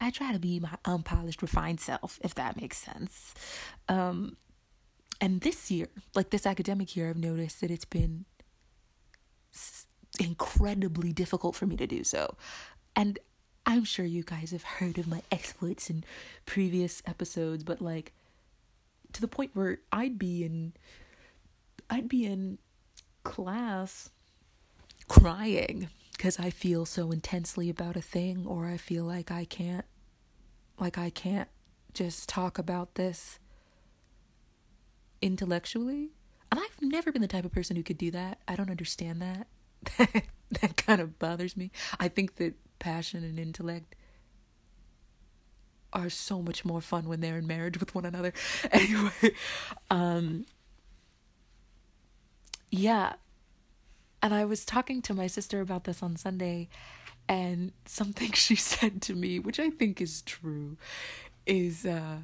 I 0.00 0.10
try 0.10 0.32
to 0.32 0.38
be 0.38 0.60
my 0.60 0.76
unpolished, 0.84 1.42
refined 1.42 1.80
self, 1.80 2.20
if 2.22 2.32
that 2.36 2.60
makes 2.60 2.76
sense. 2.76 3.34
Um, 3.88 4.36
and 5.20 5.40
this 5.40 5.72
year, 5.72 5.88
like 6.14 6.30
this 6.30 6.46
academic 6.46 6.94
year, 6.94 7.10
I've 7.10 7.16
noticed 7.16 7.60
that 7.62 7.70
it's 7.72 7.84
been 7.84 8.24
incredibly 10.20 11.12
difficult 11.12 11.56
for 11.56 11.66
me 11.66 11.76
to 11.76 11.86
do 11.86 12.04
so. 12.04 12.36
And 12.94 13.18
I'm 13.66 13.84
sure 13.84 14.04
you 14.04 14.22
guys 14.22 14.52
have 14.52 14.62
heard 14.62 14.98
of 14.98 15.06
my 15.06 15.22
exploits 15.30 15.90
in 15.90 16.04
previous 16.46 17.02
episodes, 17.06 17.64
but 17.64 17.80
like 17.80 18.12
to 19.12 19.20
the 19.20 19.28
point 19.28 19.50
where 19.54 19.78
I'd 19.92 20.18
be 20.18 20.44
in 20.44 20.72
I'd 21.90 22.08
be 22.08 22.26
in 22.26 22.58
class 23.24 24.10
crying 25.08 25.88
because 26.12 26.38
I 26.38 26.50
feel 26.50 26.84
so 26.84 27.10
intensely 27.10 27.70
about 27.70 27.96
a 27.96 28.02
thing 28.02 28.46
or 28.46 28.66
I 28.66 28.76
feel 28.76 29.04
like 29.04 29.30
I 29.30 29.44
can't 29.44 29.84
like 30.78 30.98
I 30.98 31.10
can't 31.10 31.48
just 31.94 32.28
talk 32.28 32.58
about 32.58 32.94
this 32.94 33.38
intellectually. 35.20 36.10
And 36.50 36.60
I've 36.60 36.80
never 36.80 37.12
been 37.12 37.22
the 37.22 37.28
type 37.28 37.44
of 37.44 37.52
person 37.52 37.76
who 37.76 37.82
could 37.82 37.98
do 37.98 38.10
that. 38.12 38.38
I 38.46 38.56
don't 38.56 38.70
understand 38.70 39.20
that. 39.20 39.46
that 40.60 40.76
kind 40.76 41.00
of 41.00 41.18
bothers 41.18 41.56
me. 41.56 41.70
I 42.00 42.08
think 42.08 42.36
that 42.36 42.54
passion 42.78 43.24
and 43.24 43.38
intellect 43.38 43.94
are 45.92 46.10
so 46.10 46.42
much 46.42 46.64
more 46.64 46.80
fun 46.80 47.08
when 47.08 47.20
they're 47.20 47.38
in 47.38 47.46
marriage 47.46 47.80
with 47.80 47.94
one 47.94 48.04
another. 48.04 48.32
Anyway, 48.70 49.34
um 49.90 50.46
yeah, 52.70 53.14
and 54.22 54.34
I 54.34 54.44
was 54.44 54.64
talking 54.64 55.02
to 55.02 55.14
my 55.14 55.26
sister 55.26 55.60
about 55.60 55.84
this 55.84 56.02
on 56.02 56.16
Sunday, 56.16 56.68
and 57.28 57.72
something 57.84 58.32
she 58.34 58.56
said 58.56 59.02
to 59.02 59.14
me, 59.14 59.38
which 59.38 59.60
I 59.60 59.70
think 59.70 60.00
is 60.00 60.22
true, 60.22 60.76
is 61.46 61.86
uh, 61.86 62.18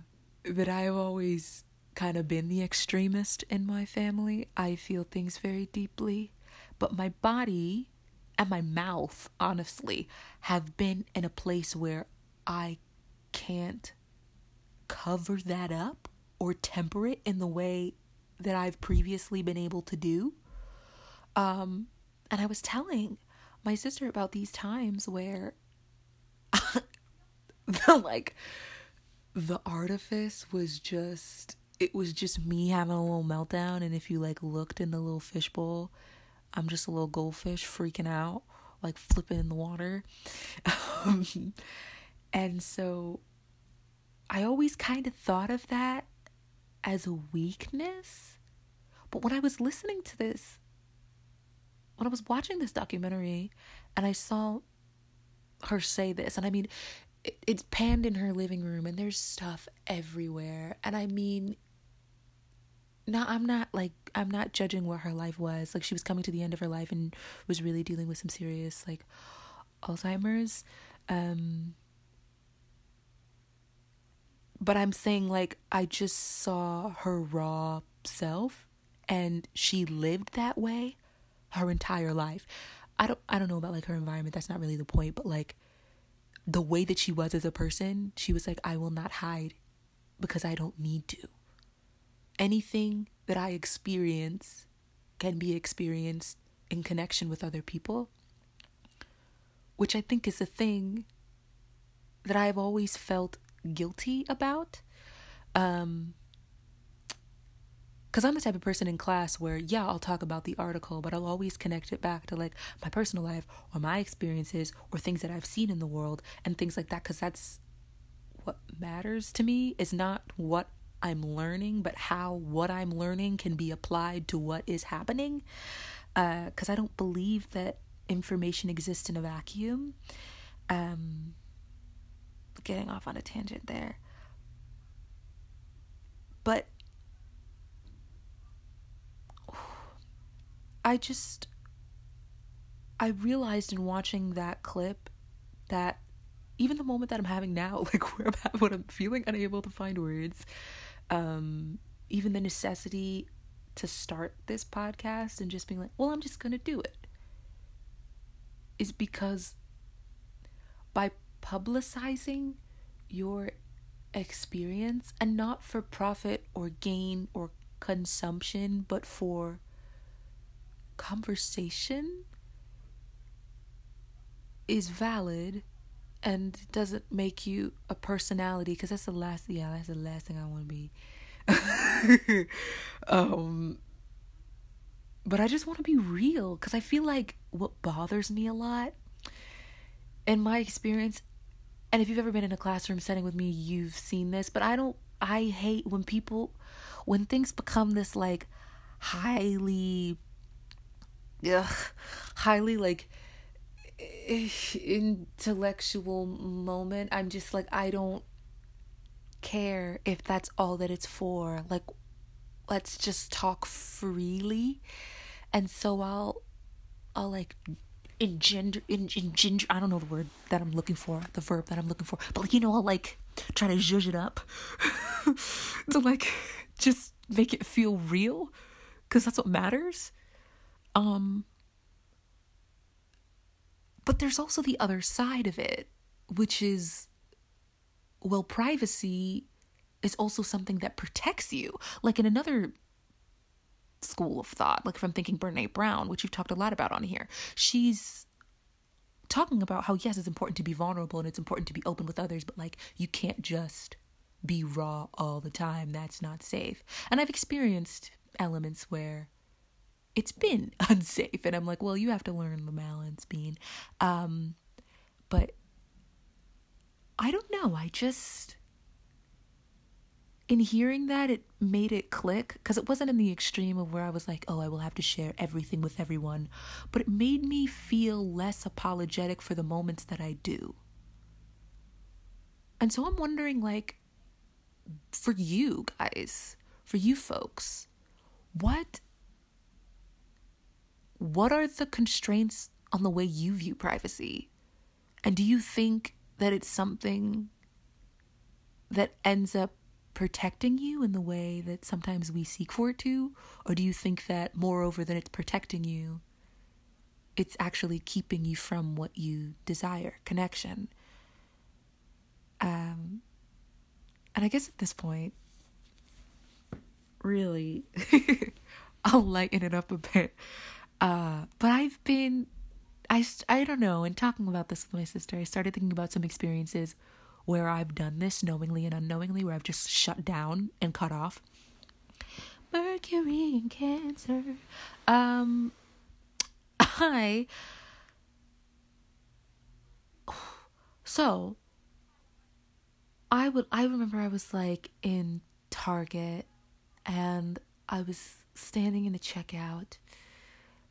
that 0.44 0.68
I've 0.68 0.94
always 0.94 1.64
kind 1.94 2.16
of 2.16 2.26
been 2.26 2.48
the 2.48 2.62
extremist 2.62 3.44
in 3.48 3.66
my 3.66 3.84
family. 3.84 4.48
I 4.56 4.74
feel 4.74 5.04
things 5.04 5.38
very 5.38 5.66
deeply, 5.66 6.32
but 6.78 6.96
my 6.96 7.10
body 7.22 7.88
and 8.38 8.50
my 8.50 8.60
mouth, 8.60 9.30
honestly, 9.38 10.08
have 10.42 10.76
been 10.76 11.04
in 11.14 11.24
a 11.24 11.30
place 11.30 11.76
where 11.76 12.06
I 12.46 12.78
can't 13.32 13.92
cover 14.88 15.38
that 15.46 15.72
up 15.72 16.08
or 16.38 16.52
temper 16.52 17.06
it 17.06 17.20
in 17.24 17.38
the 17.38 17.46
way 17.46 17.94
that 18.40 18.56
I've 18.56 18.80
previously 18.80 19.42
been 19.42 19.56
able 19.56 19.82
to 19.82 19.96
do. 19.96 20.34
Um, 21.36 21.88
and 22.30 22.40
I 22.40 22.46
was 22.46 22.62
telling 22.62 23.18
my 23.64 23.74
sister 23.74 24.08
about 24.08 24.32
these 24.32 24.52
times 24.52 25.08
where 25.08 25.54
the 27.66 27.96
like 27.96 28.34
the 29.34 29.60
artifice 29.66 30.46
was 30.52 30.78
just 30.78 31.56
it 31.80 31.94
was 31.94 32.12
just 32.12 32.44
me 32.44 32.68
having 32.68 32.92
a 32.92 33.02
little 33.02 33.24
meltdown. 33.24 33.82
And 33.82 33.94
if 33.94 34.10
you 34.10 34.20
like 34.20 34.42
looked 34.42 34.80
in 34.80 34.90
the 34.90 35.00
little 35.00 35.20
fishbowl 35.20 35.90
i'm 36.54 36.68
just 36.68 36.86
a 36.86 36.90
little 36.90 37.08
goldfish 37.08 37.64
freaking 37.66 38.06
out 38.08 38.42
like 38.82 38.98
flipping 38.98 39.38
in 39.40 39.48
the 39.48 39.54
water. 39.54 40.04
Um, 41.06 41.52
and 42.32 42.62
so 42.62 43.20
i 44.30 44.42
always 44.42 44.74
kind 44.76 45.06
of 45.06 45.14
thought 45.14 45.50
of 45.50 45.66
that 45.68 46.06
as 46.82 47.06
a 47.06 47.12
weakness. 47.12 48.38
But 49.10 49.22
when 49.22 49.32
i 49.32 49.38
was 49.38 49.60
listening 49.60 50.02
to 50.02 50.16
this 50.18 50.58
when 51.96 52.06
i 52.06 52.10
was 52.10 52.22
watching 52.28 52.58
this 52.58 52.72
documentary 52.72 53.50
and 53.96 54.04
i 54.06 54.12
saw 54.12 54.58
her 55.64 55.80
say 55.80 56.12
this 56.12 56.36
and 56.36 56.46
i 56.46 56.50
mean 56.50 56.68
it's 57.46 57.64
panned 57.70 58.04
in 58.04 58.16
her 58.16 58.32
living 58.32 58.62
room 58.62 58.86
and 58.86 58.98
there's 58.98 59.18
stuff 59.18 59.68
everywhere. 59.86 60.76
And 60.84 60.96
i 60.96 61.06
mean 61.06 61.56
no 63.06 63.24
i'm 63.26 63.44
not 63.44 63.68
like 63.72 63.92
i'm 64.14 64.30
not 64.30 64.52
judging 64.52 64.86
what 64.86 65.00
her 65.00 65.12
life 65.12 65.38
was. 65.38 65.74
Like 65.74 65.84
she 65.84 65.94
was 65.94 66.02
coming 66.02 66.22
to 66.24 66.30
the 66.30 66.42
end 66.42 66.54
of 66.54 66.60
her 66.60 66.68
life 66.68 66.92
and 66.92 67.14
was 67.46 67.62
really 67.62 67.82
dealing 67.82 68.08
with 68.08 68.18
some 68.18 68.28
serious 68.28 68.84
like 68.86 69.04
alzheimer's. 69.82 70.64
Um 71.08 71.74
but 74.60 74.76
i'm 74.76 74.92
saying 74.92 75.28
like 75.28 75.58
i 75.72 75.84
just 75.84 76.16
saw 76.16 76.90
her 77.00 77.20
raw 77.20 77.80
self 78.04 78.66
and 79.08 79.46
she 79.52 79.84
lived 79.84 80.34
that 80.34 80.56
way 80.56 80.96
her 81.54 81.70
entire 81.70 82.12
life 82.12 82.46
i 82.98 83.06
don't 83.06 83.18
i 83.28 83.38
don't 83.38 83.48
know 83.48 83.56
about 83.56 83.72
like 83.72 83.86
her 83.86 83.94
environment 83.94 84.34
that's 84.34 84.48
not 84.48 84.60
really 84.60 84.76
the 84.76 84.84
point 84.84 85.14
but 85.14 85.26
like 85.26 85.56
the 86.46 86.60
way 86.60 86.84
that 86.84 86.98
she 86.98 87.12
was 87.12 87.34
as 87.34 87.44
a 87.44 87.52
person, 87.52 88.12
she 88.16 88.32
was 88.32 88.46
like, 88.46 88.60
I 88.62 88.76
will 88.76 88.90
not 88.90 89.12
hide 89.12 89.54
because 90.20 90.44
I 90.44 90.54
don't 90.54 90.78
need 90.78 91.08
to. 91.08 91.28
Anything 92.38 93.08
that 93.26 93.36
I 93.36 93.50
experience 93.50 94.66
can 95.18 95.38
be 95.38 95.54
experienced 95.54 96.38
in 96.70 96.82
connection 96.82 97.28
with 97.28 97.42
other 97.42 97.62
people, 97.62 98.10
which 99.76 99.96
I 99.96 100.00
think 100.00 100.28
is 100.28 100.40
a 100.40 100.46
thing 100.46 101.04
that 102.24 102.36
I've 102.36 102.58
always 102.58 102.96
felt 102.96 103.38
guilty 103.72 104.26
about. 104.28 104.82
Um, 105.54 106.14
because 108.14 108.24
I'm 108.24 108.34
the 108.34 108.40
type 108.40 108.54
of 108.54 108.60
person 108.60 108.86
in 108.86 108.96
class 108.96 109.40
where, 109.40 109.56
yeah, 109.56 109.84
I'll 109.84 109.98
talk 109.98 110.22
about 110.22 110.44
the 110.44 110.54
article, 110.56 111.00
but 111.00 111.12
I'll 111.12 111.26
always 111.26 111.56
connect 111.56 111.92
it 111.92 112.00
back 112.00 112.26
to 112.26 112.36
like 112.36 112.52
my 112.80 112.88
personal 112.88 113.24
life 113.24 113.44
or 113.74 113.80
my 113.80 113.98
experiences 113.98 114.72
or 114.92 115.00
things 115.00 115.20
that 115.22 115.32
I've 115.32 115.44
seen 115.44 115.68
in 115.68 115.80
the 115.80 115.86
world 115.86 116.22
and 116.44 116.56
things 116.56 116.76
like 116.76 116.90
that. 116.90 117.02
Because 117.02 117.18
that's 117.18 117.58
what 118.44 118.58
matters 118.78 119.32
to 119.32 119.42
me 119.42 119.74
is 119.78 119.92
not 119.92 120.22
what 120.36 120.68
I'm 121.02 121.26
learning, 121.26 121.82
but 121.82 121.96
how 121.96 122.34
what 122.34 122.70
I'm 122.70 122.92
learning 122.92 123.38
can 123.38 123.56
be 123.56 123.72
applied 123.72 124.28
to 124.28 124.38
what 124.38 124.62
is 124.64 124.84
happening. 124.84 125.42
Because 126.14 126.68
uh, 126.68 126.72
I 126.72 126.76
don't 126.76 126.96
believe 126.96 127.50
that 127.50 127.78
information 128.08 128.70
exists 128.70 129.08
in 129.08 129.16
a 129.16 129.22
vacuum. 129.22 129.94
Um, 130.70 131.34
getting 132.62 132.88
off 132.88 133.08
on 133.08 133.16
a 133.16 133.22
tangent 133.22 133.66
there. 133.66 133.96
But 136.44 136.66
I 140.84 140.96
just 140.96 141.48
I 143.00 143.08
realized 143.08 143.72
in 143.72 143.84
watching 143.84 144.34
that 144.34 144.62
clip 144.62 145.10
that 145.68 145.98
even 146.58 146.76
the 146.76 146.84
moment 146.84 147.10
that 147.10 147.18
I'm 147.18 147.24
having 147.24 147.54
now, 147.54 147.84
like 147.92 148.18
where 148.18 148.28
I'm 148.28 148.34
at, 148.44 148.60
what 148.60 148.72
I'm 148.72 148.84
feeling 148.84 149.24
unable 149.26 149.62
to 149.62 149.70
find 149.70 149.98
words, 149.98 150.46
um, 151.10 151.78
even 152.08 152.32
the 152.32 152.40
necessity 152.40 153.28
to 153.76 153.86
start 153.88 154.34
this 154.46 154.64
podcast 154.64 155.40
and 155.40 155.50
just 155.50 155.66
being 155.66 155.80
like, 155.80 155.90
well, 155.98 156.10
I'm 156.10 156.20
just 156.20 156.38
gonna 156.38 156.58
do 156.58 156.80
it, 156.80 157.06
is 158.78 158.92
because 158.92 159.54
by 160.92 161.10
publicizing 161.42 162.54
your 163.08 163.50
experience 164.12 165.12
and 165.20 165.36
not 165.36 165.64
for 165.64 165.82
profit 165.82 166.46
or 166.54 166.68
gain 166.68 167.28
or 167.34 167.50
consumption, 167.80 168.84
but 168.86 169.04
for 169.04 169.58
conversation 170.96 172.24
is 174.66 174.88
valid 174.88 175.62
and 176.22 176.58
doesn't 176.72 177.04
make 177.10 177.46
you 177.46 177.72
a 177.90 177.94
personality 177.94 178.72
because 178.72 178.90
that's 178.90 179.04
the 179.04 179.12
last 179.12 179.44
yeah 179.48 179.70
that's 179.72 179.88
the 179.88 179.94
last 179.94 180.26
thing 180.26 180.38
i 180.38 180.46
want 180.46 180.68
to 180.68 180.74
be. 180.74 180.90
Um 183.06 183.78
but 185.26 185.40
i 185.40 185.48
just 185.48 185.66
want 185.66 185.76
to 185.78 185.82
be 185.82 185.96
real 185.96 186.56
because 186.56 186.74
i 186.74 186.80
feel 186.80 187.02
like 187.02 187.36
what 187.50 187.70
bothers 187.82 188.30
me 188.30 188.46
a 188.46 188.52
lot 188.52 188.92
in 190.26 190.40
my 190.40 190.58
experience 190.58 191.22
and 191.92 192.02
if 192.02 192.08
you've 192.08 192.18
ever 192.18 192.32
been 192.32 192.44
in 192.44 192.52
a 192.52 192.56
classroom 192.56 193.00
setting 193.00 193.24
with 193.24 193.34
me 193.34 193.48
you've 193.48 193.94
seen 193.94 194.30
this 194.30 194.48
but 194.48 194.62
i 194.62 194.76
don't 194.76 194.96
i 195.20 195.44
hate 195.44 195.86
when 195.86 196.04
people 196.04 196.52
when 197.04 197.24
things 197.24 197.52
become 197.52 197.92
this 197.92 198.14
like 198.14 198.46
highly 198.98 200.16
ugh, 201.46 201.74
highly 202.36 202.76
like 202.76 203.08
intellectual 204.28 206.26
moment. 206.26 207.10
I'm 207.12 207.28
just 207.28 207.54
like, 207.54 207.66
I 207.72 207.90
don't 207.90 208.24
care 209.40 210.00
if 210.04 210.22
that's 210.22 210.48
all 210.56 210.76
that 210.78 210.90
it's 210.90 211.06
for. 211.06 211.64
Like, 211.68 211.84
let's 212.68 212.96
just 212.96 213.32
talk 213.32 213.66
freely. 213.66 214.80
And 215.52 215.70
so 215.70 216.00
I'll, 216.00 216.42
I'll 217.14 217.30
like 217.30 217.56
engender, 218.18 218.80
engender, 218.88 219.66
I 219.70 219.80
don't 219.80 219.90
know 219.90 219.98
the 219.98 220.06
word 220.06 220.28
that 220.48 220.60
I'm 220.60 220.72
looking 220.72 220.96
for, 220.96 221.22
the 221.34 221.40
verb 221.40 221.66
that 221.66 221.78
I'm 221.78 221.88
looking 221.88 222.06
for, 222.06 222.18
but 222.32 222.42
like, 222.42 222.54
you 222.54 222.60
know, 222.60 222.72
I'll 222.72 222.82
like 222.82 223.18
try 223.54 223.68
to 223.68 223.74
zhuzh 223.74 224.08
it 224.08 224.14
up 224.14 224.40
to 225.90 225.98
like 225.98 226.32
just 226.78 227.12
make 227.28 227.52
it 227.52 227.64
feel 227.64 227.96
real 227.96 228.50
because 229.08 229.24
that's 229.24 229.38
what 229.38 229.46
matters. 229.46 230.12
Um, 230.94 231.44
but 234.04 234.18
there's 234.18 234.38
also 234.38 234.62
the 234.62 234.78
other 234.78 235.00
side 235.00 235.46
of 235.46 235.58
it, 235.58 235.88
which 236.28 236.62
is, 236.62 237.08
well, 238.20 238.42
privacy 238.42 239.46
is 240.02 240.14
also 240.16 240.42
something 240.42 240.78
that 240.78 240.96
protects 240.96 241.52
you. 241.52 241.72
Like 242.02 242.18
in 242.18 242.26
another 242.26 242.72
school 244.02 244.38
of 244.38 244.46
thought, 244.46 244.84
like 244.84 244.96
if 244.96 245.02
I'm 245.02 245.12
thinking 245.12 245.38
Brene 245.38 245.72
Brown, 245.72 246.08
which 246.08 246.22
you've 246.22 246.30
talked 246.30 246.50
a 246.50 246.54
lot 246.56 246.72
about 246.72 246.92
on 246.92 247.02
here, 247.02 247.28
she's 247.54 248.26
talking 249.28 249.62
about 249.62 249.84
how, 249.84 249.94
yes, 249.94 250.18
it's 250.18 250.28
important 250.28 250.56
to 250.58 250.62
be 250.62 250.74
vulnerable 250.74 251.18
and 251.18 251.26
it's 251.26 251.38
important 251.38 251.66
to 251.68 251.74
be 251.74 251.82
open 251.86 252.06
with 252.06 252.18
others, 252.18 252.44
but 252.44 252.58
like 252.58 252.76
you 252.96 253.08
can't 253.08 253.40
just 253.40 253.96
be 254.44 254.62
raw 254.62 255.08
all 255.14 255.40
the 255.40 255.50
time. 255.50 255.90
That's 255.90 256.20
not 256.20 256.42
safe. 256.42 256.84
And 257.10 257.20
I've 257.20 257.30
experienced 257.30 258.10
elements 258.38 258.90
where 258.90 259.28
it's 260.16 260.32
been 260.32 260.72
unsafe. 260.88 261.44
And 261.44 261.54
i'm 261.54 261.66
like 261.66 261.82
well 261.82 261.96
you 261.96 262.10
have 262.10 262.24
to 262.24 262.32
learn 262.32 262.66
the 262.66 262.72
balance 262.72 263.24
bean. 263.24 263.58
Um 264.00 264.54
but 265.28 265.52
i 267.18 267.30
don't 267.30 267.50
know. 267.50 267.74
I 267.74 267.88
just 267.92 268.56
in 270.46 270.60
hearing 270.60 271.06
that 271.06 271.30
it 271.30 271.42
made 271.58 271.90
it 271.90 272.10
click. 272.10 272.54
Because 272.54 272.76
it 272.76 272.88
wasn't 272.88 273.10
in 273.10 273.16
the 273.16 273.32
extreme 273.32 273.78
of 273.78 273.92
where 273.92 274.04
i 274.04 274.10
was 274.10 274.28
like 274.28 274.44
oh 274.48 274.60
i 274.60 274.68
will 274.68 274.78
have 274.78 274.94
to 274.94 275.02
share 275.02 275.32
everything 275.38 275.80
with 275.80 275.98
everyone. 276.00 276.48
But 276.92 277.02
it 277.02 277.08
made 277.08 277.44
me 277.44 277.66
feel 277.66 278.24
less 278.32 278.66
apologetic 278.66 279.40
for 279.42 279.54
the 279.54 279.62
moments 279.62 280.04
that 280.04 280.20
i 280.20 280.36
do. 280.42 280.74
And 282.80 282.92
so 282.92 283.06
i'm 283.06 283.16
wondering 283.16 283.60
like 283.60 283.96
for 285.10 285.32
you 285.32 285.86
guys 285.98 286.56
for 286.84 286.96
you 286.96 287.16
folks 287.16 287.88
what 288.52 289.00
what 291.24 291.52
are 291.52 291.66
the 291.66 291.86
constraints 291.86 292.70
on 292.92 293.02
the 293.02 293.10
way 293.10 293.24
you 293.24 293.54
view 293.54 293.74
privacy? 293.74 294.50
And 295.22 295.34
do 295.34 295.42
you 295.42 295.58
think 295.58 296.14
that 296.38 296.52
it's 296.52 296.68
something 296.68 297.48
that 298.90 299.14
ends 299.24 299.54
up 299.54 299.72
protecting 300.12 300.78
you 300.78 301.02
in 301.02 301.12
the 301.12 301.20
way 301.20 301.62
that 301.62 301.84
sometimes 301.84 302.30
we 302.30 302.44
seek 302.44 302.70
for 302.70 302.90
it 302.90 302.98
to? 302.98 303.32
Or 303.64 303.74
do 303.74 303.82
you 303.82 303.92
think 303.92 304.26
that, 304.26 304.54
moreover 304.54 305.02
than 305.04 305.16
it's 305.16 305.30
protecting 305.30 305.82
you, 305.82 306.20
it's 307.36 307.56
actually 307.58 307.98
keeping 307.98 308.44
you 308.44 308.54
from 308.54 308.94
what 308.94 309.16
you 309.16 309.54
desire 309.64 310.20
connection? 310.26 310.88
Um, 312.60 313.22
and 314.36 314.44
I 314.44 314.48
guess 314.48 314.68
at 314.68 314.78
this 314.78 314.92
point, 314.92 315.32
really. 317.22 317.84
I'll 319.04 319.22
lighten 319.22 319.62
it 319.62 319.74
up 319.74 319.90
a 319.90 319.98
bit. 319.98 320.34
Uh, 321.04 321.44
but 321.58 321.70
I've 321.70 322.02
been, 322.04 322.46
I, 323.10 323.26
I 323.46 323.64
don't 323.64 323.78
know, 323.78 324.04
in 324.04 324.14
talking 324.14 324.48
about 324.48 324.70
this 324.70 324.86
with 324.86 324.98
my 324.98 325.04
sister, 325.04 325.36
I 325.36 325.44
started 325.44 325.74
thinking 325.74 325.92
about 325.92 326.12
some 326.12 326.24
experiences 326.24 326.94
where 327.44 327.68
I've 327.68 327.94
done 327.94 328.20
this 328.20 328.42
knowingly 328.42 328.86
and 328.86 328.94
unknowingly, 328.94 329.44
where 329.44 329.54
I've 329.54 329.62
just 329.62 329.90
shut 329.90 330.24
down 330.24 330.70
and 330.80 330.94
cut 330.94 331.12
off. 331.12 331.42
Mercury 332.72 333.52
and 333.52 333.70
Cancer. 333.70 334.42
Um, 335.06 335.72
I. 336.80 337.46
So, 341.06 341.56
I 343.30 343.50
would. 343.50 343.66
I 343.70 343.84
remember 343.84 344.18
I 344.18 344.28
was 344.28 344.54
like 344.54 344.90
in 345.02 345.42
Target, 345.68 346.46
and 347.04 347.58
I 347.90 348.00
was 348.00 348.36
standing 348.54 349.04
in 349.04 349.12
the 349.12 349.18
checkout, 349.18 349.98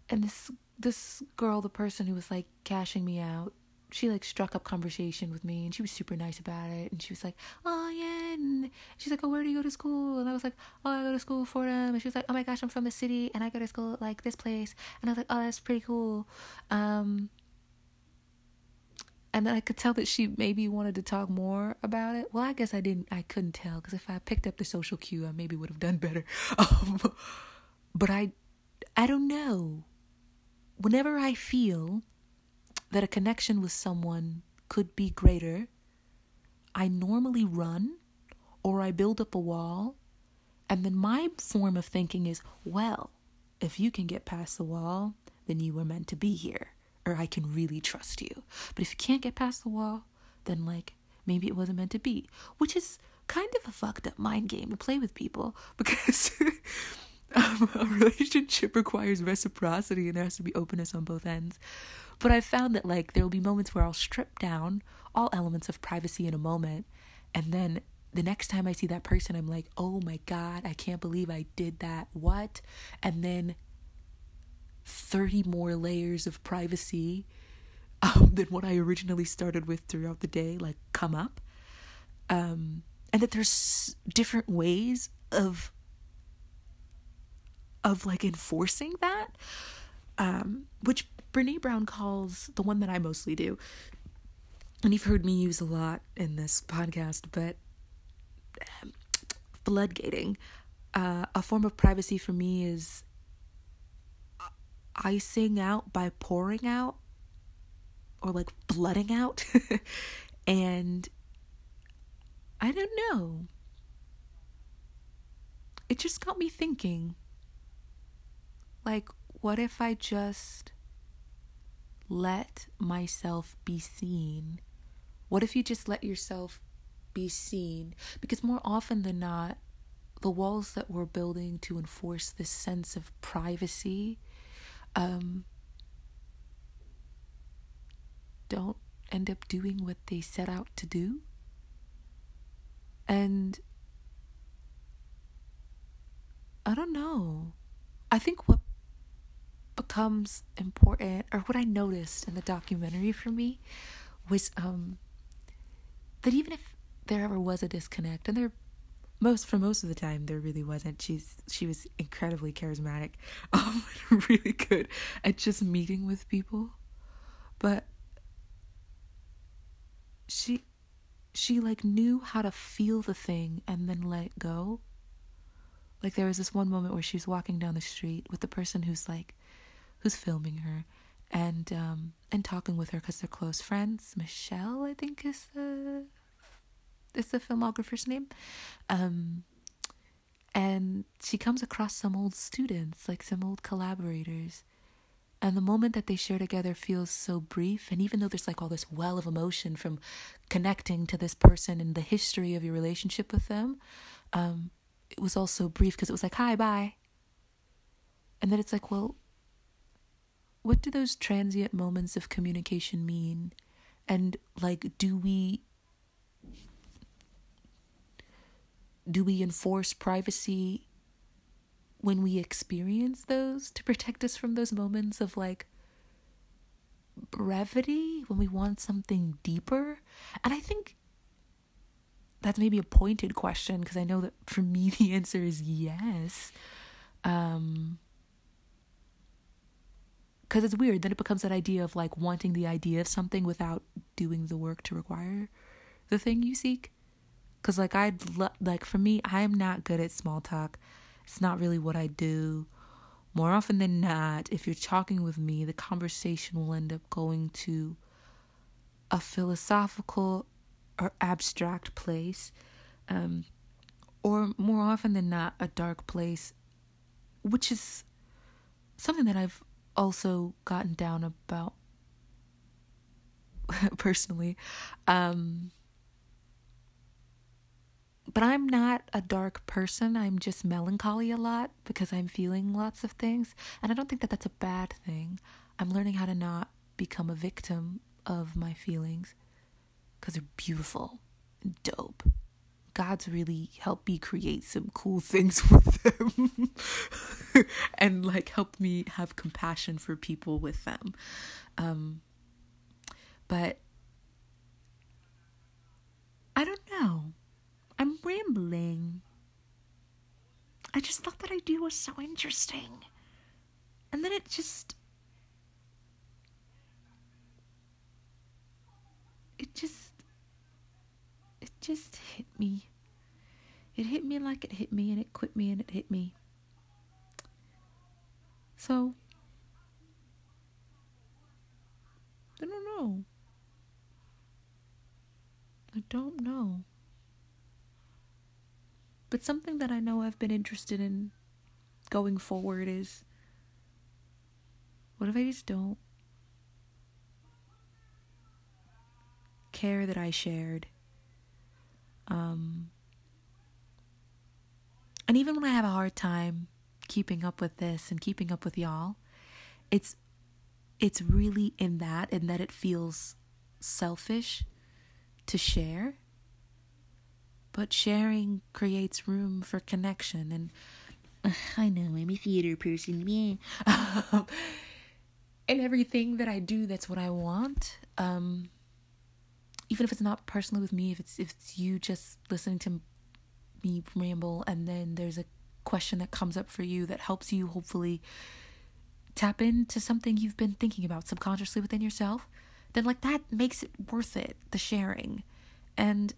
and 0.10 0.24
this 0.24 0.52
this 0.80 1.24
girl, 1.38 1.62
the 1.62 1.70
person 1.70 2.08
who 2.08 2.16
was 2.16 2.30
like 2.30 2.46
cashing 2.63 3.06
me 3.06 3.20
out, 3.20 3.54
she 3.94 4.10
like 4.10 4.24
struck 4.24 4.56
up 4.56 4.63
conversation 4.63 5.32
with 5.32 5.44
me 5.44 5.66
and 5.66 5.76
she 5.76 5.82
was 5.82 5.92
super 5.92 6.16
nice 6.16 6.39
about 6.39 6.70
it 6.70 6.92
and 6.92 7.02
she 7.02 7.13
was 7.13 7.24
like 7.24 7.36
oh 7.63 7.89
yeah 7.89 8.34
and 8.34 8.72
she's 8.98 9.12
like 9.12 9.20
oh 9.24 9.30
where 9.30 9.44
do 9.44 9.50
you 9.50 9.56
go 9.56 9.62
to 9.62 9.70
school 9.70 10.20
and 10.20 10.28
i 10.28 10.34
was 10.34 10.44
like 10.44 10.54
oh 10.84 10.89
i 10.89 11.04
go 11.04 11.12
to 11.12 11.20
school 11.20 11.46
for 11.46 11.66
them 11.66 11.94
and 11.94 12.02
she 12.02 12.08
was 12.08 12.16
like 12.16 12.26
oh 12.28 12.34
my 12.34 12.44
gosh 12.44 12.63
i'm 12.63 12.70
from 12.70 12.84
the 12.84 12.92
city 12.92 13.30
and 13.36 13.44
i 13.44 13.50
go 13.50 13.60
to 13.60 13.68
school 13.68 13.98
like 14.02 14.24
this 14.24 14.36
place 14.36 14.74
and 15.02 15.10
i 15.10 15.12
was 15.12 15.18
like 15.18 15.28
oh 15.30 15.39
that's 15.39 15.60
pretty 15.60 15.82
cool 15.82 16.28
um 16.72 17.30
and 19.36 19.48
then 19.48 19.56
I 19.56 19.62
could 19.62 19.78
tell 19.78 19.94
that 19.96 20.08
she 20.08 20.28
maybe 20.38 20.68
wanted 20.68 20.94
to 20.94 21.02
talk 21.02 21.28
more 21.28 21.76
about 21.82 22.16
it. 22.16 22.28
Well, 22.32 22.44
I 22.44 22.54
guess 22.54 22.72
I 22.72 22.82
didn't. 22.82 23.08
I 23.12 23.24
couldn't 23.24 23.54
tell 23.54 23.78
because 23.78 23.96
if 23.96 24.08
I 24.08 24.20
picked 24.20 24.46
up 24.46 24.58
the 24.58 24.63
social 24.63 24.96
cue, 24.96 25.26
I 25.26 25.32
maybe 25.32 25.56
would 25.56 25.70
have 25.70 25.80
done 25.80 25.98
better. 25.98 26.24
Um, 26.60 27.00
but 27.96 28.12
I, 28.12 28.32
I 28.96 29.08
don't 29.08 29.28
know. 29.28 29.86
Whenever 30.84 31.17
I 31.17 31.34
feel 31.34 32.02
that 32.91 33.06
a 33.06 33.08
connection 33.08 33.62
with 33.62 33.72
someone 33.72 34.41
could 34.67 34.98
be 34.98 35.12
greater, 35.12 35.67
I 36.76 36.89
normally 36.89 37.46
run 37.46 37.96
or 38.63 38.82
I 38.82 38.91
build 38.91 39.22
up 39.22 39.34
a 39.34 39.39
wall. 39.39 39.96
And 40.69 40.84
then 40.84 40.93
my 40.93 41.30
form 41.38 41.78
of 41.78 41.86
thinking 41.86 42.26
is, 42.26 42.41
well, 42.65 43.12
if 43.62 43.80
you 43.80 43.91
can 43.91 44.08
get 44.08 44.26
past 44.26 44.58
the 44.58 44.65
wall, 44.65 45.13
then 45.48 45.62
you 45.62 45.72
were 45.72 45.86
meant 45.86 46.08
to 46.08 46.17
be 46.17 46.36
here, 46.36 46.74
or 47.06 47.15
I 47.15 47.28
can 47.28 47.54
really 47.54 47.80
trust 47.80 48.22
you. 48.22 48.43
But 48.76 48.82
if 48.82 48.91
you 48.91 48.98
can't 48.98 49.22
get 49.22 49.36
past 49.36 49.63
the 49.63 49.69
wall, 49.69 50.04
then 50.43 50.65
like 50.65 50.96
maybe 51.26 51.48
it 51.48 51.56
wasn't 51.56 51.78
meant 51.78 51.91
to 51.91 52.00
be, 52.00 52.28
which 52.58 52.76
is 52.76 53.00
kind 53.28 53.48
of 53.56 53.69
a 53.69 53.72
fucked 53.72 54.06
up 54.06 54.19
mind 54.19 54.50
game 54.50 54.72
to 54.72 54.76
play 54.76 55.00
with 55.00 55.15
people 55.15 55.56
because 55.78 56.30
a 57.36 57.86
relationship 57.86 58.76
requires 58.76 59.24
reciprocity 59.24 60.08
and 60.08 60.17
there 60.17 60.24
has 60.24 60.38
to 60.38 60.43
be 60.43 60.54
openness 60.56 60.93
on 60.93 61.04
both 61.04 61.26
ends. 61.26 61.60
But 62.19 62.32
I've 62.32 62.46
found 62.46 62.76
that 62.76 62.86
like 62.86 63.13
there 63.13 63.24
will 63.24 63.30
be 63.30 63.39
moments 63.39 63.74
where 63.74 63.84
I'll 63.84 63.93
strip 63.93 64.39
down 64.39 64.82
all 65.15 65.30
elements 65.34 65.69
of 65.69 65.82
privacy 65.82 66.28
in 66.28 66.34
a 66.34 66.39
moment 66.39 66.86
and 67.34 67.52
then 67.52 67.82
the 68.13 68.24
next 68.24 68.50
time 68.50 68.67
I 68.67 68.74
see 68.74 68.88
that 68.88 69.04
person 69.04 69.36
I'm 69.36 69.48
like, 69.48 69.65
"Oh 69.76 70.00
my 70.02 70.19
god, 70.28 70.62
I 70.65 70.74
can't 70.74 71.02
believe 71.02 71.32
I 71.32 71.46
did 71.56 71.80
that. 71.80 72.08
What?" 72.13 72.62
And 73.02 73.24
then 73.24 73.56
30 74.86 75.43
more 75.43 75.76
layers 75.76 76.28
of 76.28 76.43
privacy 76.43 77.26
um, 78.02 78.32
than 78.34 78.48
what 78.48 78.63
I 78.63 78.78
originally 78.78 79.26
started 79.26 79.65
with 79.65 79.82
throughout 79.88 80.19
the 80.19 80.28
day 80.28 80.58
like 80.58 80.78
come 80.91 81.15
up. 81.15 81.41
Um, 82.30 82.84
and 83.12 83.22
that 83.22 83.32
there's 83.32 83.96
different 84.08 84.50
ways 84.50 85.10
of 85.32 85.72
of 87.84 88.06
like 88.06 88.24
enforcing 88.24 88.93
that 89.02 89.30
um, 90.17 90.65
which 90.82 91.08
Brene 91.32 91.62
Brown 91.62 91.86
calls 91.86 92.50
the 92.56 92.62
one 92.63 92.80
that 92.80 92.89
I 92.89 93.00
mostly 93.00 93.36
do, 93.36 93.58
and 94.84 94.93
you've 94.93 95.04
heard 95.04 95.26
me 95.26 95.34
use 95.34 95.62
a 95.62 95.65
lot 95.65 96.02
in 96.15 96.36
this 96.36 96.62
podcast, 96.67 97.26
but 97.32 97.56
um, 98.82 98.93
floodgating. 99.65 100.38
Uh, 100.93 101.26
a 101.34 101.41
form 101.41 101.65
of 101.65 101.76
privacy 101.76 102.19
for 102.19 102.34
me 102.34 102.65
is 102.65 103.04
icing 104.96 105.60
out 105.60 105.91
by 105.91 106.12
pouring 106.19 106.67
out 106.67 106.96
or 108.22 108.32
like 108.32 108.50
blooding 108.67 109.12
out. 109.12 109.43
and 110.48 111.10
I 112.62 112.72
don't 112.72 112.91
know. 113.10 113.48
It 115.89 115.98
just 115.98 116.24
got 116.24 116.38
me 116.38 116.48
thinking 116.48 117.15
like, 118.86 119.10
what 119.41 119.60
if 119.60 119.82
I 119.82 119.93
just 119.93 120.72
let 122.10 122.67
myself 122.80 123.56
be 123.65 123.80
seen? 123.80 124.60
What 125.30 125.43
if 125.43 125.56
you 125.56 125.63
just 125.63 125.88
let 125.88 126.04
yourself 126.04 126.60
be 127.13 127.30
seen? 127.30 127.96
Because 128.22 128.43
more 128.43 128.62
often 128.63 129.04
than 129.04 129.19
not, 129.19 129.58
the 130.22 130.30
walls 130.30 130.74
that 130.74 130.89
we're 130.89 131.06
building 131.06 131.60
to 131.60 131.78
enforce 131.78 132.30
this 132.30 132.50
sense 132.50 132.96
of 132.96 133.12
privacy 133.19 134.19
um, 134.96 135.43
don't 138.48 138.78
end 139.12 139.30
up 139.30 139.48
doing 139.48 139.84
what 139.84 139.98
they 140.08 140.22
set 140.22 140.48
out 140.48 140.67
to 140.76 140.86
do. 140.86 141.22
And 143.08 143.60
I 146.65 146.74
don't 146.74 146.93
know. 146.93 147.52
I 148.12 148.19
think 148.19 148.48
what 148.48 148.60
becomes 149.76 150.44
important 150.58 151.26
or 151.32 151.40
what 151.42 151.56
I 151.56 151.64
noticed 151.64 152.28
in 152.28 152.36
the 152.36 152.42
documentary 152.42 153.12
for 153.12 153.30
me 153.30 153.60
was 154.30 154.52
um 154.58 154.98
that 156.22 156.34
even 156.34 156.54
if 156.54 156.74
there 157.08 157.24
ever 157.24 157.40
was 157.40 157.64
a 157.64 157.68
disconnect 157.68 158.28
and 158.28 158.38
there 158.38 158.52
most 159.20 159.48
for 159.48 159.58
most 159.58 159.84
of 159.84 159.90
the 159.90 159.96
time 159.96 160.26
there 160.26 160.40
really 160.40 160.64
wasn't 160.64 161.02
she's 161.02 161.36
she 161.50 161.66
was 161.66 161.88
incredibly 161.98 162.52
charismatic 162.52 163.12
um 163.54 163.84
really 164.30 164.52
good 164.54 164.88
at 165.24 165.38
just 165.38 165.64
meeting 165.64 166.06
with 166.06 166.28
people. 166.28 166.70
But 167.60 167.86
she 170.28 170.64
she 171.34 171.60
like 171.60 171.84
knew 171.84 172.20
how 172.20 172.42
to 172.42 172.52
feel 172.52 173.02
the 173.02 173.14
thing 173.14 173.62
and 173.68 173.90
then 173.90 174.02
let 174.02 174.26
it 174.26 174.40
go. 174.40 174.82
Like 176.02 176.16
there 176.16 176.26
was 176.26 176.38
this 176.38 176.54
one 176.54 176.70
moment 176.70 176.94
where 176.94 177.04
she 177.04 177.16
was 177.16 177.28
walking 177.28 177.60
down 177.60 177.76
the 177.76 177.82
street 177.82 178.28
with 178.30 178.42
the 178.42 178.48
person 178.48 178.84
who's 178.84 179.08
like 179.08 179.34
who's 180.04 180.16
filming 180.16 180.58
her 180.58 180.86
and 181.32 181.74
um 181.74 182.13
and 182.32 182.46
talking 182.46 182.78
with 182.78 182.92
her 182.92 183.00
because 183.00 183.20
they're 183.20 183.28
close 183.28 183.62
friends. 183.62 184.13
Michelle, 184.18 184.84
I 184.84 184.94
think, 184.94 185.26
is 185.26 185.48
the 185.56 186.06
is 187.16 187.28
the 187.28 187.39
filmographer's 187.39 188.08
name. 188.08 188.28
Um, 188.89 189.44
and 190.56 191.06
she 191.24 191.38
comes 191.38 191.63
across 191.63 191.96
some 191.96 192.16
old 192.16 192.36
students, 192.36 193.08
like 193.08 193.24
some 193.24 193.44
old 193.44 193.63
collaborators. 193.63 194.63
And 195.42 195.58
the 195.58 195.62
moment 195.62 195.94
that 195.94 196.08
they 196.08 196.16
share 196.16 196.39
together 196.39 196.74
feels 196.74 197.10
so 197.10 197.39
brief. 197.39 197.92
And 197.92 198.02
even 198.02 198.20
though 198.20 198.28
there's 198.28 198.48
like 198.48 198.62
all 198.62 198.70
this 198.70 198.92
well 198.92 199.18
of 199.18 199.26
emotion 199.26 199.76
from 199.76 200.00
connecting 200.50 201.06
to 201.08 201.18
this 201.18 201.36
person 201.36 201.82
and 201.82 201.96
the 201.96 202.02
history 202.02 202.56
of 202.56 202.63
your 202.63 202.74
relationship 202.74 203.34
with 203.34 203.48
them, 203.48 203.80
um, 204.32 204.70
it 205.10 205.20
was 205.20 205.36
also 205.36 205.70
brief 205.70 205.96
because 205.96 206.10
it 206.10 206.13
was 206.13 206.24
like, 206.24 206.36
hi, 206.36 206.56
bye. 206.56 206.94
And 208.42 208.52
then 208.52 208.60
it's 208.60 208.74
like, 208.74 208.89
well, 208.89 209.16
what 210.63 210.82
do 210.82 210.89
those 210.89 211.15
transient 211.15 211.73
moments 211.73 212.17
of 212.17 212.30
communication 212.30 213.06
mean? 213.06 213.52
And 214.08 214.38
like, 214.62 214.97
do 214.97 215.17
we 215.17 215.62
do 219.10 219.23
we 219.23 219.42
enforce 219.42 219.94
privacy 219.94 220.88
when 222.00 222.23
we 222.23 222.38
experience 222.38 223.25
those 223.25 223.69
to 223.71 223.83
protect 223.83 224.23
us 224.23 224.38
from 224.38 224.56
those 224.56 224.71
moments 224.71 225.19
of 225.19 225.35
like 225.35 225.65
brevity 227.31 228.23
when 228.27 228.40
we 228.40 228.48
want 228.48 228.79
something 228.79 229.38
deeper? 229.44 230.00
And 230.44 230.54
I 230.54 230.60
think 230.60 230.96
that's 232.42 232.60
maybe 232.60 232.77
a 232.77 232.83
pointed 232.83 233.35
question 233.35 233.81
because 233.81 233.98
I 233.98 234.04
know 234.06 234.21
that 234.21 234.33
for 234.46 234.62
me 234.62 234.90
the 234.98 235.13
answer 235.13 235.44
is 235.44 235.62
yes. 235.62 236.54
Um, 237.25 238.00
because 240.54 240.63
it's 240.63 240.77
weird. 240.77 241.01
Then 241.01 241.12
it 241.12 241.17
becomes 241.17 241.41
that 241.41 241.51
idea 241.51 241.83
of 241.83 241.95
like 241.95 242.15
wanting 242.15 242.54
the 242.54 242.67
idea 242.67 243.01
of 243.01 243.08
something 243.08 243.43
without 243.43 243.81
doing 244.15 244.45
the 244.45 244.56
work 244.56 244.83
to 244.83 244.93
require 244.93 245.49
the 246.12 246.19
thing 246.19 246.43
you 246.43 246.54
seek. 246.54 246.91
Because 247.60 247.79
like 247.79 247.95
I'd 247.95 248.37
lo- 248.37 248.49
like 248.62 248.85
for 248.85 248.99
me, 248.99 249.19
I'm 249.25 249.56
not 249.56 249.83
good 249.83 249.99
at 249.99 250.12
small 250.12 250.41
talk. 250.41 250.77
It's 251.23 251.41
not 251.41 251.60
really 251.60 251.79
what 251.79 251.95
I 251.95 252.06
do. 252.06 252.67
More 253.33 253.49
often 253.49 253.79
than 253.79 253.99
not, 253.99 254.47
if 254.51 254.67
you're 254.67 254.75
talking 254.75 255.23
with 255.23 255.39
me, 255.39 255.65
the 255.65 255.73
conversation 255.73 256.67
will 256.67 256.75
end 256.75 256.93
up 256.93 257.10
going 257.10 257.49
to 257.65 257.95
a 259.10 259.19
philosophical 259.19 260.45
or 261.01 261.13
abstract 261.19 261.95
place. 261.95 262.51
Um, 263.10 263.45
or 264.21 264.51
more 264.60 264.83
often 264.83 265.13
than 265.13 265.31
not, 265.31 265.56
a 265.60 265.65
dark 265.65 266.06
place, 266.06 266.54
which 267.41 267.71
is 267.71 268.04
something 268.97 269.25
that 269.25 269.35
I've 269.35 269.63
also 269.96 270.54
gotten 270.65 270.94
down 270.94 271.23
about 271.23 271.73
personally. 273.98 274.58
Um, 275.08 275.71
but 278.33 278.44
I'm 278.44 278.67
not 278.67 279.04
a 279.13 279.21
dark 279.21 279.65
person. 279.67 280.17
I'm 280.17 280.39
just 280.39 280.65
melancholy 280.65 281.29
a 281.29 281.37
lot 281.37 281.71
because 281.83 282.12
I'm 282.12 282.27
feeling 282.27 282.73
lots 282.73 283.04
of 283.04 283.12
things. 283.12 283.54
And 283.81 283.91
I 283.91 283.96
don't 283.96 284.10
think 284.10 284.21
that 284.21 284.29
that's 284.29 284.46
a 284.46 284.50
bad 284.50 284.94
thing. 285.06 285.39
I'm 285.77 285.91
learning 285.91 286.15
how 286.15 286.25
to 286.25 286.35
not 286.35 286.69
become 286.98 287.29
a 287.29 287.35
victim 287.35 288.00
of 288.25 288.56
my 288.56 288.73
feelings 288.73 289.35
because 290.19 290.35
they're 290.35 290.44
beautiful 290.58 291.19
and 291.62 291.75
dope. 291.83 292.23
God's 292.94 293.27
really 293.27 293.69
helped 293.79 294.08
me 294.08 294.17
create 294.19 294.63
some 294.63 294.91
cool 294.94 295.19
things 295.19 295.69
with 295.71 296.04
them 296.04 296.69
and 297.96 298.25
like 298.25 298.50
helped 298.50 298.79
me 298.79 299.06
have 299.13 299.35
compassion 299.35 299.98
for 299.98 300.15
people 300.15 300.60
with 300.60 300.85
them. 300.85 301.13
Um, 301.77 302.21
but 303.48 303.79
I 306.56 306.63
don't 306.63 306.81
know. 306.91 307.23
I'm 307.98 308.19
rambling. 308.23 309.21
I 310.94 311.00
just 311.00 311.23
thought 311.23 311.39
that 311.39 311.52
idea 311.52 311.79
was 311.79 311.96
so 311.96 312.13
interesting. 312.21 313.00
And 314.12 314.23
then 314.23 314.31
it 314.31 314.48
just. 314.48 314.96
It 319.58 319.73
just. 319.73 320.13
Just 321.84 322.15
hit 322.15 322.46
me. 322.58 322.88
It 323.98 324.06
hit 324.06 324.23
me 324.23 324.40
like 324.40 324.63
it 324.63 324.71
hit 324.71 324.94
me, 324.94 325.12
and 325.12 325.19
it 325.19 325.34
quit 325.34 325.54
me, 325.54 325.69
and 325.69 325.81
it 325.81 325.92
hit 325.92 326.10
me. 326.10 326.34
So. 328.77 329.13
I 332.62 332.65
don't 332.65 332.86
know. 332.86 333.25
I 335.94 336.04
don't 336.08 336.40
know. 336.40 336.84
But 339.29 339.44
something 339.44 339.79
that 339.79 339.92
I 339.92 340.00
know 340.00 340.21
I've 340.21 340.40
been 340.40 340.52
interested 340.52 341.02
in 341.02 341.31
going 342.10 342.38
forward 342.38 342.88
is 342.88 343.25
what 345.17 345.29
if 345.29 345.36
I 345.36 345.44
just 345.44 345.65
don't 345.65 345.98
care 349.73 350.06
that 350.06 350.17
I 350.17 350.29
shared? 350.29 350.86
Um, 352.28 352.90
and 355.28 355.38
even 355.38 355.56
when 355.56 355.65
I 355.65 355.69
have 355.69 355.86
a 355.86 355.90
hard 355.90 356.15
time 356.15 356.67
keeping 357.08 357.44
up 357.44 357.62
with 357.62 357.78
this 357.78 358.12
and 358.12 358.19
keeping 358.19 358.52
up 358.52 358.65
with 358.65 358.78
y'all, 358.78 359.15
it's 359.92 360.15
it's 361.00 361.21
really 361.21 361.74
in 361.78 361.98
that 361.98 362.32
and 362.32 362.50
that 362.50 362.62
it 362.62 362.71
feels 362.71 363.36
selfish 363.80 364.63
to 365.46 365.58
share 365.58 366.15
but 367.74 367.92
sharing 367.92 368.62
creates 368.71 369.28
room 369.28 369.62
for 369.62 369.80
connection 369.82 370.52
and 370.52 370.71
uh, 371.44 371.50
I 371.78 371.90
know 371.90 372.15
I'm 372.15 372.30
a 372.30 372.36
theater 372.36 372.76
person, 372.78 373.28
yeah. 373.28 373.56
and 375.67 375.82
everything 375.82 376.38
that 376.38 376.48
I 376.48 376.60
do, 376.60 376.86
that's 376.86 377.10
what 377.10 377.17
I 377.17 377.30
want. 377.30 377.98
Um, 378.17 378.69
even 379.90 380.04
if 380.04 380.12
it's 380.12 380.21
not 380.21 380.46
personally 380.46 380.81
with 380.81 380.94
me, 380.94 381.12
if 381.12 381.19
it's 381.19 381.40
if 381.40 381.52
it's 381.52 381.77
you 381.77 382.00
just 382.00 382.38
listening 382.50 382.79
to 382.79 383.02
me 383.84 384.04
ramble, 384.15 384.63
and 384.67 384.88
then 384.88 385.15
there's 385.15 385.38
a 385.38 385.46
question 385.84 386.19
that 386.19 386.31
comes 386.31 386.56
up 386.56 386.69
for 386.69 386.84
you 386.84 387.06
that 387.06 387.19
helps 387.19 387.52
you 387.52 387.67
hopefully 387.67 388.21
tap 389.36 389.62
into 389.62 390.00
something 390.00 390.38
you've 390.38 390.58
been 390.58 390.75
thinking 390.79 391.06
about 391.06 391.27
subconsciously 391.27 391.81
within 391.81 392.02
yourself, 392.02 392.48
then 392.94 393.04
like 393.04 393.21
that 393.21 393.42
makes 393.52 393.84
it 393.84 393.92
worth 394.12 394.38
it, 394.38 394.56
the 394.71 394.77
sharing. 394.77 395.44
And 395.98 396.34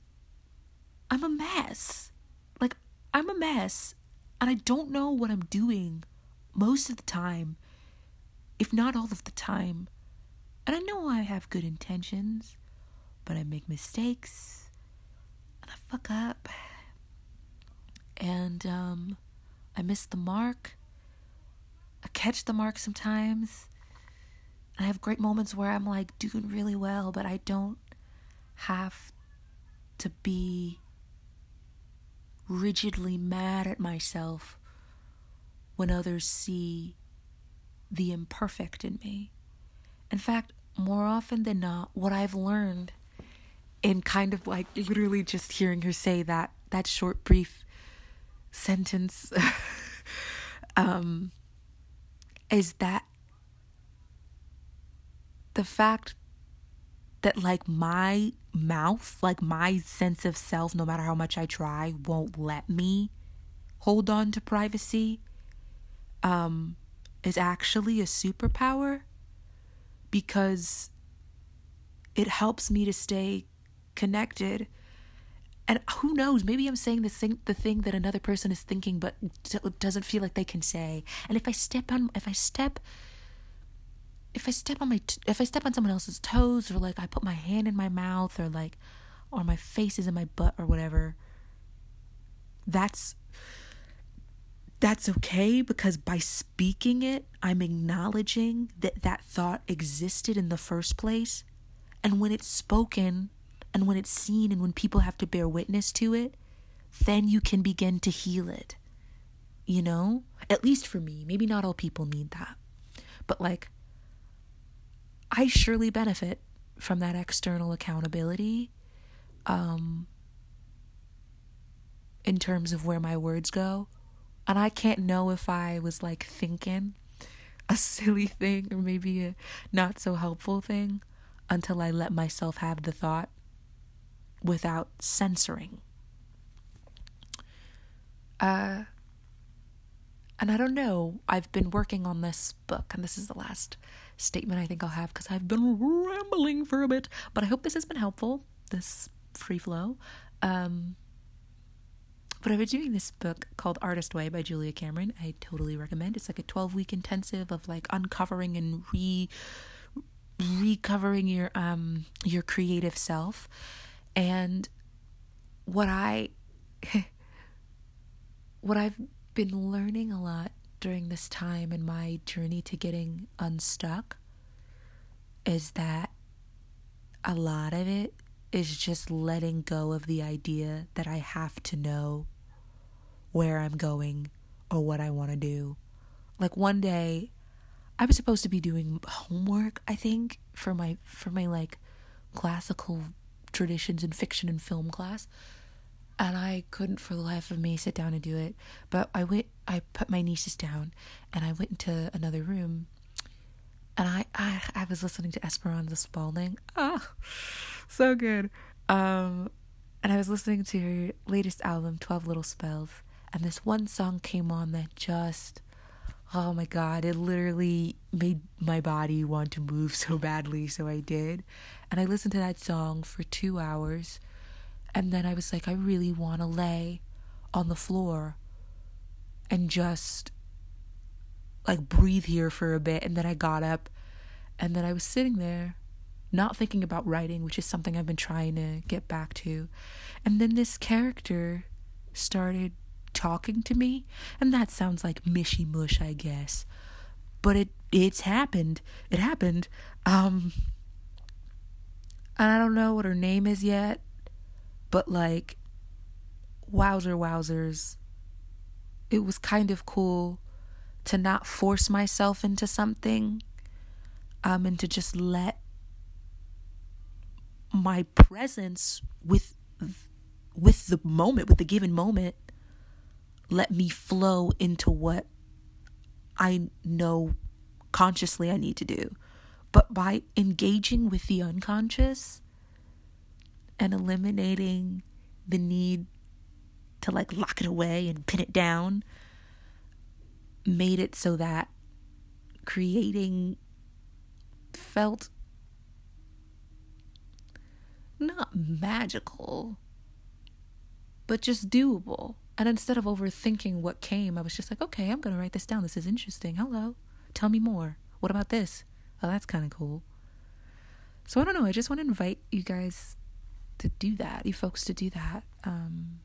I'm 1.12 1.24
a 1.24 1.30
mess. 1.30 2.12
Like, 2.60 2.76
I'm 3.14 3.30
a 3.30 3.38
mess. 3.38 3.96
And 4.41 4.50
I 4.50 4.56
don't 4.56 4.91
know 4.91 5.12
what 5.12 5.32
I'm 5.32 5.46
doing 5.46 6.04
most 6.54 6.89
of 6.89 6.98
the 6.98 7.04
time, 7.04 7.58
if 8.60 8.74
not 8.74 8.96
all 8.96 9.06
of 9.06 9.24
the 9.24 9.32
time. 9.32 9.88
And 10.66 10.76
I 10.76 10.80
know 10.80 11.08
I 11.08 11.22
have 11.22 11.50
good 11.50 11.64
intentions, 11.64 12.58
but 13.26 13.36
I 13.36 13.44
make 13.44 13.68
mistakes 13.68 14.70
and 15.62 15.72
I 15.72 15.76
fuck 15.92 16.10
up. 16.10 16.48
And 18.18 18.66
um, 18.66 19.18
I 19.76 19.82
miss 19.82 20.06
the 20.06 20.18
mark. 20.18 20.78
I 22.04 22.08
catch 22.10 22.46
the 22.46 22.54
mark 22.54 22.78
sometimes. 22.80 23.66
I 24.80 24.84
have 24.84 25.02
great 25.02 25.20
moments 25.20 25.56
where 25.56 25.72
I'm 25.72 25.86
like 25.86 26.18
doing 26.20 26.48
really 26.48 26.76
well, 26.76 27.12
but 27.12 27.26
I 27.26 27.40
don't 27.46 27.78
have 28.56 29.12
to 29.98 30.10
be 30.24 30.80
rigidly 32.48 33.18
mad 33.18 33.68
at 33.68 33.80
myself 33.80 34.58
when 35.76 35.90
others 35.90 36.26
see 36.26 36.96
the 37.92 38.12
imperfect 38.12 38.84
in 38.86 39.00
me. 39.04 39.32
In 40.12 40.18
fact, 40.18 40.54
more 40.78 41.06
often 41.06 41.44
than 41.44 41.60
not, 41.60 41.90
what 41.94 42.14
I've 42.14 42.36
learned 42.36 42.92
in 43.86 44.02
kind 44.02 44.34
of 44.34 44.48
like 44.48 44.66
literally 44.76 45.22
just 45.22 45.52
hearing 45.52 45.84
her 45.84 45.92
say 45.92 46.24
that 46.24 46.50
that 46.72 46.88
short 46.88 47.24
brief 47.24 47.64
sentence 48.52 49.32
um 50.76 51.32
is 52.50 52.74
that 52.80 53.04
the 55.54 55.64
fact 55.64 56.16
that 57.22 57.44
like 57.44 57.68
my 57.68 58.34
mouth, 58.54 59.18
like 59.22 59.40
my 59.42 59.78
sense 59.78 60.26
of 60.26 60.36
self, 60.36 60.74
no 60.74 60.84
matter 60.84 61.04
how 61.04 61.16
much 61.16 61.38
I 61.38 61.46
try, 61.46 61.94
won't 62.08 62.40
let 62.40 62.68
me 62.68 63.12
hold 63.80 64.10
on 64.10 64.32
to 64.32 64.42
privacy, 64.42 65.20
um, 66.24 66.76
is 67.24 67.38
actually 67.38 68.02
a 68.02 68.06
superpower 68.06 69.02
because 70.10 70.90
it 72.16 72.28
helps 72.28 72.72
me 72.72 72.84
to 72.86 72.94
stay 72.94 73.46
connected. 73.96 74.68
And 75.68 75.80
who 75.98 76.14
knows, 76.14 76.43
maybe 76.43 76.68
I'm 76.68 76.76
saying 76.76 77.02
the 77.02 77.10
thing, 77.10 77.39
the 77.46 77.54
thing 77.54 77.82
that 77.82 77.96
another 77.96 78.20
person 78.20 78.52
is 78.52 78.62
thinking, 78.62 79.00
but 79.00 79.16
doesn't 79.80 80.06
feel 80.06 80.22
like 80.22 80.36
they 80.36 80.43
can 80.43 80.62
say. 80.62 81.04
And 81.28 81.36
if 81.36 81.48
I 81.48 81.52
step 81.52 81.91
on, 81.91 82.12
if 82.14 82.28
I 82.28 82.34
step 82.34 82.80
if 84.36 84.50
I 84.50 84.52
step 84.52 84.82
on 84.82 84.89
my 84.89 85.00
if 85.26 85.39
I 85.39 85.46
step 85.46 85.66
on 85.66 85.74
someone 85.74 85.91
else's 85.91 86.20
toes 86.20 86.70
or 86.70 86.78
like 86.78 87.00
I 87.00 87.08
put 87.08 87.24
my 87.24 87.34
hand 87.34 87.68
in 87.68 87.76
my 87.76 87.89
mouth 87.89 88.38
or 88.39 88.50
like 88.50 88.78
or 89.32 89.43
my 89.43 89.56
face 89.56 89.98
is 89.98 90.08
in 90.08 90.14
my 90.14 90.26
butt 90.36 90.54
or 90.58 90.66
whatever 90.66 91.16
that's 92.68 93.16
that's 94.82 95.08
okay 95.08 95.62
because 95.62 95.96
by 95.96 96.18
speaking 96.18 97.02
it 97.02 97.26
I'm 97.41 97.62
acknowledging 97.62 98.72
that 98.78 99.02
that 99.04 99.24
thought 99.24 99.62
existed 99.70 100.36
in 100.36 100.50
the 100.50 100.58
first 100.58 100.98
place 100.98 101.46
and 102.04 102.20
when 102.20 102.34
it's 102.34 102.48
spoken 102.48 103.30
and 103.76 103.86
when 103.86 103.98
it's 103.98 104.10
seen 104.10 104.52
and 104.52 104.60
when 104.60 104.74
people 104.74 105.02
have 105.02 105.18
to 105.20 105.28
bear 105.28 105.48
witness 105.48 105.92
to 105.92 106.16
it 106.16 106.34
then 107.06 107.28
you 107.28 107.40
can 107.40 107.62
begin 107.62 108.00
to 108.00 108.10
heal 108.10 108.50
it 108.50 108.76
you 109.66 109.82
know? 109.82 110.24
At 110.50 110.64
least 110.64 110.88
for 110.88 111.00
me. 111.00 111.24
Maybe 111.26 111.46
not 111.46 111.66
all 111.66 111.74
people 111.74 112.06
need 112.06 112.32
that. 112.32 112.56
But 113.28 113.42
like 113.42 113.70
I 115.32 115.48
surely 115.48 115.90
benefit 115.90 116.40
from 116.78 117.00
that 117.00 117.16
external 117.16 117.72
accountability 117.72 118.70
um, 119.46 120.08
in 122.24 122.38
terms 122.38 122.74
of 122.74 122.86
where 122.86 123.00
my 123.00 123.18
words 123.18 123.50
go. 123.50 123.88
And 124.48 124.60
I 124.60 124.70
can't 124.70 125.00
know 125.00 125.32
if 125.32 125.50
I 125.50 125.80
was 125.80 126.04
like 126.04 126.24
thinking 126.24 126.94
a 127.68 127.76
silly 127.76 128.28
thing 128.28 128.68
or 128.72 128.78
maybe 128.78 129.26
a 129.26 129.36
not 129.72 129.98
so 129.98 130.16
helpful 130.16 130.62
thing 130.62 131.02
until 131.50 131.82
I 131.82 131.90
let 131.90 132.12
myself 132.12 132.58
have 132.58 132.84
the 132.84 132.92
thought 132.92 133.30
without 134.46 134.89
censoring. 135.00 135.82
Uh, 138.39 138.84
and 140.39 140.52
I 140.52 140.58
don't 140.58 140.74
know, 140.74 141.20
I've 141.28 141.52
been 141.52 141.72
working 141.72 142.06
on 142.06 142.22
this 142.22 142.54
book, 142.68 142.93
and 142.93 143.04
this 143.04 143.18
is 143.18 143.28
the 143.28 143.38
last 143.38 143.78
statement 144.18 144.60
I 144.60 144.66
think 144.66 144.84
I'll 144.84 144.89
have 144.89 145.14
because 145.14 145.28
I've 145.30 145.48
been 145.48 145.78
rambling 145.80 146.66
for 146.66 146.84
a 146.84 146.88
bit. 146.88 147.08
But 147.34 147.43
I 147.43 147.48
hope 147.48 147.64
this 147.64 147.74
has 147.74 147.86
been 147.86 147.98
helpful, 147.98 148.43
this 148.72 149.10
free 149.34 149.58
flow. 149.58 149.98
Um, 150.41 150.96
but 152.41 152.52
I've 152.52 152.60
been 152.60 152.68
doing 152.68 152.91
this 152.93 153.12
book 153.12 153.48
called 153.58 153.80
Artist 153.82 154.14
Way 154.14 154.30
by 154.30 154.43
Julia 154.43 154.72
Cameron. 154.72 155.14
I 155.20 155.34
totally 155.39 155.76
recommend. 155.76 156.16
It's 156.16 156.30
like 156.30 156.38
a 156.38 156.43
12 156.43 156.76
week 156.76 156.93
intensive 156.93 157.52
of 157.52 157.68
like 157.68 157.88
uncovering 157.89 158.56
and 158.56 158.84
re 158.93 159.30
recovering 160.62 161.28
your 161.28 161.50
um 161.56 162.06
your 162.24 162.41
creative 162.43 162.98
self. 162.98 163.50
And 164.16 164.68
what 165.66 165.89
I 165.89 166.30
what 168.61 168.78
I've 168.78 168.99
been 169.34 169.72
learning 169.72 170.11
a 170.11 170.22
lot 170.22 170.51
during 170.80 171.09
this 171.09 171.28
time 171.28 171.72
in 171.72 171.86
my 171.86 172.20
journey 172.26 172.61
to 172.61 172.78
getting 172.78 173.28
unstuck 173.39 174.18
is 175.45 175.72
that 175.72 176.11
a 177.24 177.36
lot 177.36 177.74
of 177.74 177.88
it 177.88 178.13
is 178.51 178.78
just 178.78 179.11
letting 179.11 179.61
go 179.61 179.91
of 179.91 180.07
the 180.07 180.22
idea 180.22 180.88
that 180.93 181.07
I 181.07 181.18
have 181.18 181.61
to 181.63 181.76
know 181.76 182.28
where 183.32 183.59
I'm 183.59 183.76
going 183.76 184.30
or 184.72 184.80
what 184.80 185.01
I 185.01 185.09
want 185.09 185.32
to 185.32 185.36
do. 185.36 185.76
Like 186.39 186.55
one 186.55 186.80
day 186.80 187.32
I 187.97 188.05
was 188.05 188.16
supposed 188.16 188.43
to 188.43 188.49
be 188.49 188.59
doing 188.59 188.99
homework, 189.07 189.82
I 189.88 189.95
think, 189.95 190.39
for 190.53 190.74
my 190.74 190.97
for 191.03 191.32
my 191.32 191.45
like 191.45 191.78
classical 192.34 193.03
traditions 193.56 194.03
in 194.03 194.12
fiction 194.12 194.49
and 194.49 194.62
film 194.62 194.91
class. 194.91 195.28
And 196.18 196.38
I 196.38 196.64
couldn't 196.72 196.99
for 196.99 197.14
the 197.14 197.22
life 197.22 197.51
of 197.51 197.60
me 197.60 197.76
sit 197.76 197.95
down 197.95 198.14
and 198.14 198.22
do 198.22 198.38
it. 198.38 198.56
But 198.89 199.10
I 199.14 199.24
went 199.24 199.47
I 199.68 199.82
put 199.93 200.10
my 200.10 200.22
nieces 200.22 200.56
down 200.56 200.93
and 201.34 201.43
I 201.43 201.51
went 201.51 201.72
into 201.72 202.10
another 202.14 202.43
room 202.43 202.88
and 203.97 204.08
I, 204.08 204.26
I 204.36 204.62
I 204.76 204.86
was 204.89 205.03
listening 205.03 205.32
to 205.32 205.45
Esperanza 205.45 205.95
Spalding. 205.95 206.58
Ah, 206.76 207.10
so 207.88 208.16
good. 208.16 208.49
Um, 208.89 209.49
and 210.03 210.14
I 210.14 210.18
was 210.18 210.30
listening 210.30 210.64
to 210.66 210.80
her 210.80 211.12
latest 211.28 211.62
album, 211.64 211.97
Twelve 211.99 212.28
Little 212.28 212.43
Spells, 212.43 212.89
and 213.34 213.43
this 213.43 213.66
one 213.66 213.88
song 213.88 214.20
came 214.20 214.51
on 214.51 214.72
that 214.74 214.95
just, 214.95 215.62
oh 216.34 216.54
my 216.54 216.66
god, 216.66 217.06
it 217.06 217.16
literally 217.16 217.96
made 218.12 218.42
my 218.60 218.82
body 218.82 219.24
want 219.24 219.52
to 219.52 219.62
move 219.62 219.96
so 220.06 220.18
badly. 220.18 220.68
So 220.68 220.88
I 220.88 221.00
did, 221.00 221.44
and 221.92 222.00
I 222.00 222.06
listened 222.06 222.34
to 222.34 222.40
that 222.40 222.60
song 222.60 223.04
for 223.04 223.24
two 223.24 223.60
hours, 223.60 224.20
and 224.94 225.12
then 225.12 225.26
I 225.26 225.34
was 225.34 225.52
like, 225.54 225.68
I 225.68 225.74
really 225.74 226.12
want 226.12 226.42
to 226.42 226.48
lay 226.48 227.02
on 227.54 227.70
the 227.70 227.76
floor 227.76 228.36
and 229.50 229.70
just 229.70 230.32
like 231.68 231.80
breathe 231.88 232.26
here 232.26 232.50
for 232.50 232.74
a 232.74 232.80
bit 232.80 233.04
and 233.04 233.16
then 233.16 233.26
I 233.26 233.34
got 233.34 233.64
up 233.64 233.90
and 234.60 234.76
then 234.76 234.86
I 234.86 234.94
was 234.94 235.04
sitting 235.04 235.36
there 235.36 235.76
not 236.32 236.58
thinking 236.58 236.84
about 236.84 237.08
writing, 237.08 237.44
which 237.44 237.58
is 237.58 237.66
something 237.66 237.96
I've 237.96 238.06
been 238.06 238.16
trying 238.16 238.56
to 238.56 238.82
get 238.88 239.08
back 239.08 239.34
to. 239.36 239.70
And 240.26 240.40
then 240.40 240.56
this 240.56 240.78
character 240.78 241.66
started 242.14 242.74
talking 243.16 243.63
to 243.63 243.74
me, 243.74 244.05
and 244.39 244.53
that 244.53 244.70
sounds 244.70 245.03
like 245.03 245.24
mishy 245.24 245.68
mush, 245.68 245.99
I 245.99 246.13
guess. 246.13 246.66
But 247.41 247.55
it 247.55 247.70
it's 247.91 248.22
happened. 248.22 248.82
It 249.09 249.20
happened. 249.20 249.68
Um 250.05 250.51
and 252.38 252.51
I 252.51 252.57
don't 252.57 252.76
know 252.76 252.93
what 252.93 253.05
her 253.05 253.16
name 253.16 253.47
is 253.47 253.63
yet, 253.63 254.01
but 254.91 255.07
like 255.07 255.57
wowzer 256.70 257.16
wowzers. 257.16 257.95
It 259.09 259.24
was 259.24 259.38
kind 259.38 259.72
of 259.72 259.86
cool 259.86 260.39
to 261.05 261.18
not 261.18 261.45
force 261.45 261.89
myself 261.89 262.43
into 262.43 262.68
something 262.68 263.41
um, 264.43 264.66
and 264.66 264.80
to 264.80 264.88
just 264.88 265.16
let 265.16 265.59
my 267.72 268.03
presence 268.16 269.01
with 269.24 269.55
with 270.55 270.88
the 270.88 270.99
moment 271.03 271.49
with 271.49 271.57
the 271.57 271.66
given 271.66 271.91
moment 271.91 272.36
let 273.50 273.72
me 273.72 273.89
flow 273.89 274.52
into 274.60 274.89
what 274.89 275.26
I 276.38 276.70
know 276.84 277.36
consciously 277.91 278.52
I 278.52 278.58
need 278.58 278.76
to 278.78 278.86
do. 278.86 279.16
But 279.72 279.93
by 279.93 280.24
engaging 280.38 281.10
with 281.10 281.28
the 281.28 281.41
unconscious 281.41 282.41
and 283.80 283.93
eliminating 283.93 285.04
the 285.48 285.58
need 285.58 286.06
to 287.02 287.12
like 287.12 287.34
lock 287.34 287.62
it 287.62 287.68
away 287.68 288.08
and 288.08 288.26
pin 288.26 288.39
it 288.39 288.54
down, 288.54 289.04
made 290.66 291.00
it 291.00 291.14
so 291.14 291.36
that 291.36 291.70
creating 292.66 293.58
felt 294.74 295.30
not 298.20 298.56
magical, 298.56 299.78
but 301.28 301.41
just 301.41 301.70
doable. 301.70 302.36
And 302.58 302.70
instead 302.70 302.97
of 302.97 303.06
overthinking 303.06 303.82
what 303.82 304.01
came, 304.01 304.38
I 304.38 304.41
was 304.41 304.56
just 304.56 304.72
like, 304.72 304.82
okay, 304.82 305.10
I'm 305.10 305.20
going 305.20 305.36
to 305.36 305.41
write 305.41 305.51
this 305.51 305.66
down. 305.66 305.84
This 305.84 305.97
is 305.97 306.08
interesting. 306.08 306.56
Hello. 306.56 306.95
Tell 307.34 307.49
me 307.49 307.60
more. 307.60 307.97
What 308.22 308.32
about 308.32 308.49
this? 308.49 308.86
Oh, 309.22 309.28
that's 309.28 309.45
kind 309.45 309.66
of 309.66 309.72
cool. 309.72 310.03
So 311.28 311.41
I 311.41 311.43
don't 311.43 311.53
know. 311.53 311.66
I 311.66 311.72
just 311.72 311.89
want 311.89 311.99
to 311.99 312.08
invite 312.08 312.38
you 312.51 312.64
guys 312.64 313.18
to 313.80 313.89
do 313.89 314.16
that, 314.18 314.45
you 314.45 314.53
folks 314.53 314.86
to 314.86 314.93
do 314.93 315.10
that 315.10 315.43
um, 315.66 316.20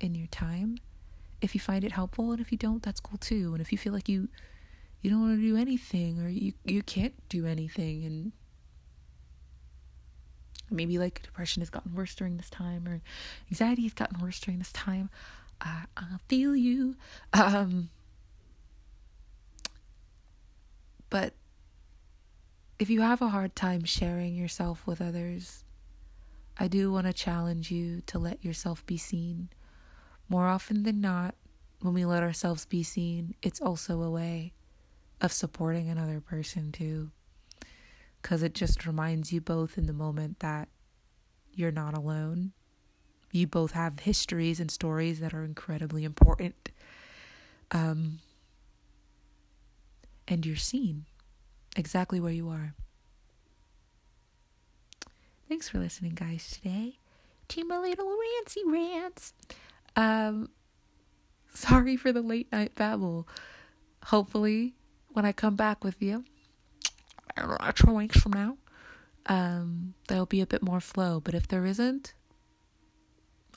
in 0.00 0.14
your 0.14 0.26
time. 0.26 0.78
If 1.40 1.54
you 1.54 1.60
find 1.60 1.84
it 1.84 1.92
helpful, 1.92 2.32
and 2.32 2.40
if 2.40 2.50
you 2.50 2.58
don't, 2.58 2.82
that's 2.82 2.98
cool 2.98 3.18
too. 3.18 3.52
And 3.52 3.60
if 3.60 3.70
you 3.70 3.78
feel 3.78 3.92
like 3.92 4.08
you 4.08 4.28
you 5.02 5.10
don't 5.10 5.20
want 5.20 5.38
to 5.38 5.40
do 5.40 5.56
anything 5.56 6.20
or 6.20 6.28
you 6.28 6.52
you 6.64 6.82
can't 6.82 7.14
do 7.28 7.46
anything 7.46 8.04
and 8.04 8.32
maybe 10.68 10.98
like 10.98 11.22
depression 11.22 11.60
has 11.60 11.70
gotten 11.70 11.94
worse 11.94 12.14
during 12.14 12.38
this 12.38 12.50
time 12.50 12.88
or 12.88 13.00
anxiety 13.50 13.82
has 13.82 13.92
gotten 13.92 14.18
worse 14.18 14.40
during 14.40 14.58
this 14.58 14.72
time 14.72 15.08
i 15.60 15.84
i 15.96 16.04
feel 16.28 16.54
you 16.54 16.96
um 17.32 17.88
but 21.08 21.34
if 22.78 22.90
you 22.90 23.00
have 23.00 23.22
a 23.22 23.28
hard 23.28 23.56
time 23.56 23.84
sharing 23.84 24.34
yourself 24.34 24.86
with 24.86 25.00
others 25.00 25.64
i 26.58 26.68
do 26.68 26.92
want 26.92 27.06
to 27.06 27.12
challenge 27.12 27.70
you 27.70 28.02
to 28.06 28.18
let 28.18 28.44
yourself 28.44 28.84
be 28.86 28.96
seen 28.96 29.48
more 30.28 30.46
often 30.46 30.82
than 30.82 31.00
not 31.00 31.34
when 31.80 31.94
we 31.94 32.04
let 32.04 32.22
ourselves 32.22 32.64
be 32.64 32.82
seen 32.82 33.34
it's 33.42 33.60
also 33.60 34.02
a 34.02 34.10
way 34.10 34.52
of 35.20 35.32
supporting 35.32 35.88
another 35.88 36.20
person 36.20 36.72
too. 36.72 37.10
Because 38.20 38.42
it 38.42 38.54
just 38.54 38.86
reminds 38.86 39.32
you 39.32 39.40
both 39.40 39.78
in 39.78 39.86
the 39.86 39.92
moment 39.92 40.40
that 40.40 40.68
you're 41.52 41.70
not 41.70 41.96
alone. 41.96 42.52
You 43.36 43.46
both 43.46 43.72
have 43.72 44.00
histories 44.00 44.60
and 44.60 44.70
stories 44.70 45.20
that 45.20 45.34
are 45.34 45.44
incredibly 45.44 46.04
important. 46.04 46.70
Um, 47.70 48.20
and 50.26 50.46
you're 50.46 50.56
seen 50.56 51.04
exactly 51.76 52.18
where 52.18 52.32
you 52.32 52.48
are. 52.48 52.72
Thanks 55.50 55.68
for 55.68 55.78
listening, 55.78 56.14
guys, 56.14 56.50
today 56.50 56.98
to 57.48 57.64
my 57.66 57.78
little 57.78 58.08
rancy 58.08 58.62
rants. 58.66 59.34
Um, 59.94 60.48
sorry 61.52 61.96
for 61.96 62.12
the 62.12 62.22
late 62.22 62.50
night 62.50 62.74
babble. 62.74 63.28
Hopefully, 64.04 64.74
when 65.12 65.26
I 65.26 65.32
come 65.32 65.56
back 65.56 65.84
with 65.84 66.00
you, 66.00 66.24
two 67.74 67.92
weeks 67.92 68.18
from 68.18 68.32
now, 68.32 68.56
um, 69.26 69.92
there'll 70.08 70.24
be 70.24 70.40
a 70.40 70.46
bit 70.46 70.62
more 70.62 70.80
flow. 70.80 71.20
But 71.20 71.34
if 71.34 71.48
there 71.48 71.66
isn't, 71.66 72.14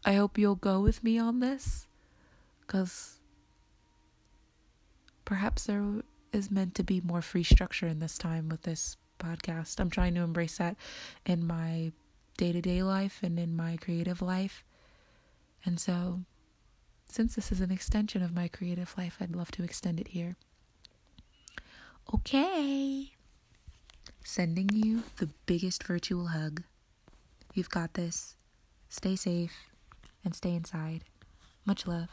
I 0.05 0.13
hope 0.13 0.37
you'll 0.37 0.55
go 0.55 0.79
with 0.79 1.03
me 1.03 1.17
on 1.17 1.39
this, 1.39 1.87
because 2.61 3.19
perhaps 5.25 5.65
there 5.65 5.83
is 6.31 6.49
meant 6.49 6.75
to 6.75 6.83
be 6.83 7.01
more 7.01 7.21
free 7.21 7.43
structure 7.43 7.87
in 7.87 7.99
this 7.99 8.17
time 8.17 8.49
with 8.49 8.61
this 8.63 8.97
podcast. 9.19 9.79
I'm 9.79 9.89
trying 9.89 10.15
to 10.15 10.21
embrace 10.21 10.57
that 10.57 10.77
in 11.25 11.45
my 11.45 11.91
day 12.37 12.51
to 12.53 12.61
day 12.61 12.81
life 12.81 13.19
and 13.21 13.37
in 13.37 13.55
my 13.55 13.77
creative 13.77 14.21
life. 14.21 14.63
And 15.65 15.79
so, 15.79 16.21
since 17.07 17.35
this 17.35 17.51
is 17.51 17.59
an 17.59 17.71
extension 17.71 18.23
of 18.23 18.33
my 18.33 18.47
creative 18.47 18.93
life, 18.97 19.17
I'd 19.19 19.35
love 19.35 19.51
to 19.51 19.63
extend 19.63 19.99
it 19.99 20.09
here. 20.09 20.37
Okay. 22.13 23.11
Sending 24.23 24.69
you 24.71 25.03
the 25.17 25.29
biggest 25.45 25.83
virtual 25.83 26.27
hug. 26.27 26.63
You've 27.53 27.69
got 27.69 27.95
this. 27.95 28.35
Stay 28.89 29.15
safe 29.15 29.68
and 30.23 30.35
stay 30.35 30.53
inside. 30.53 31.03
Much 31.65 31.87
love. 31.87 32.09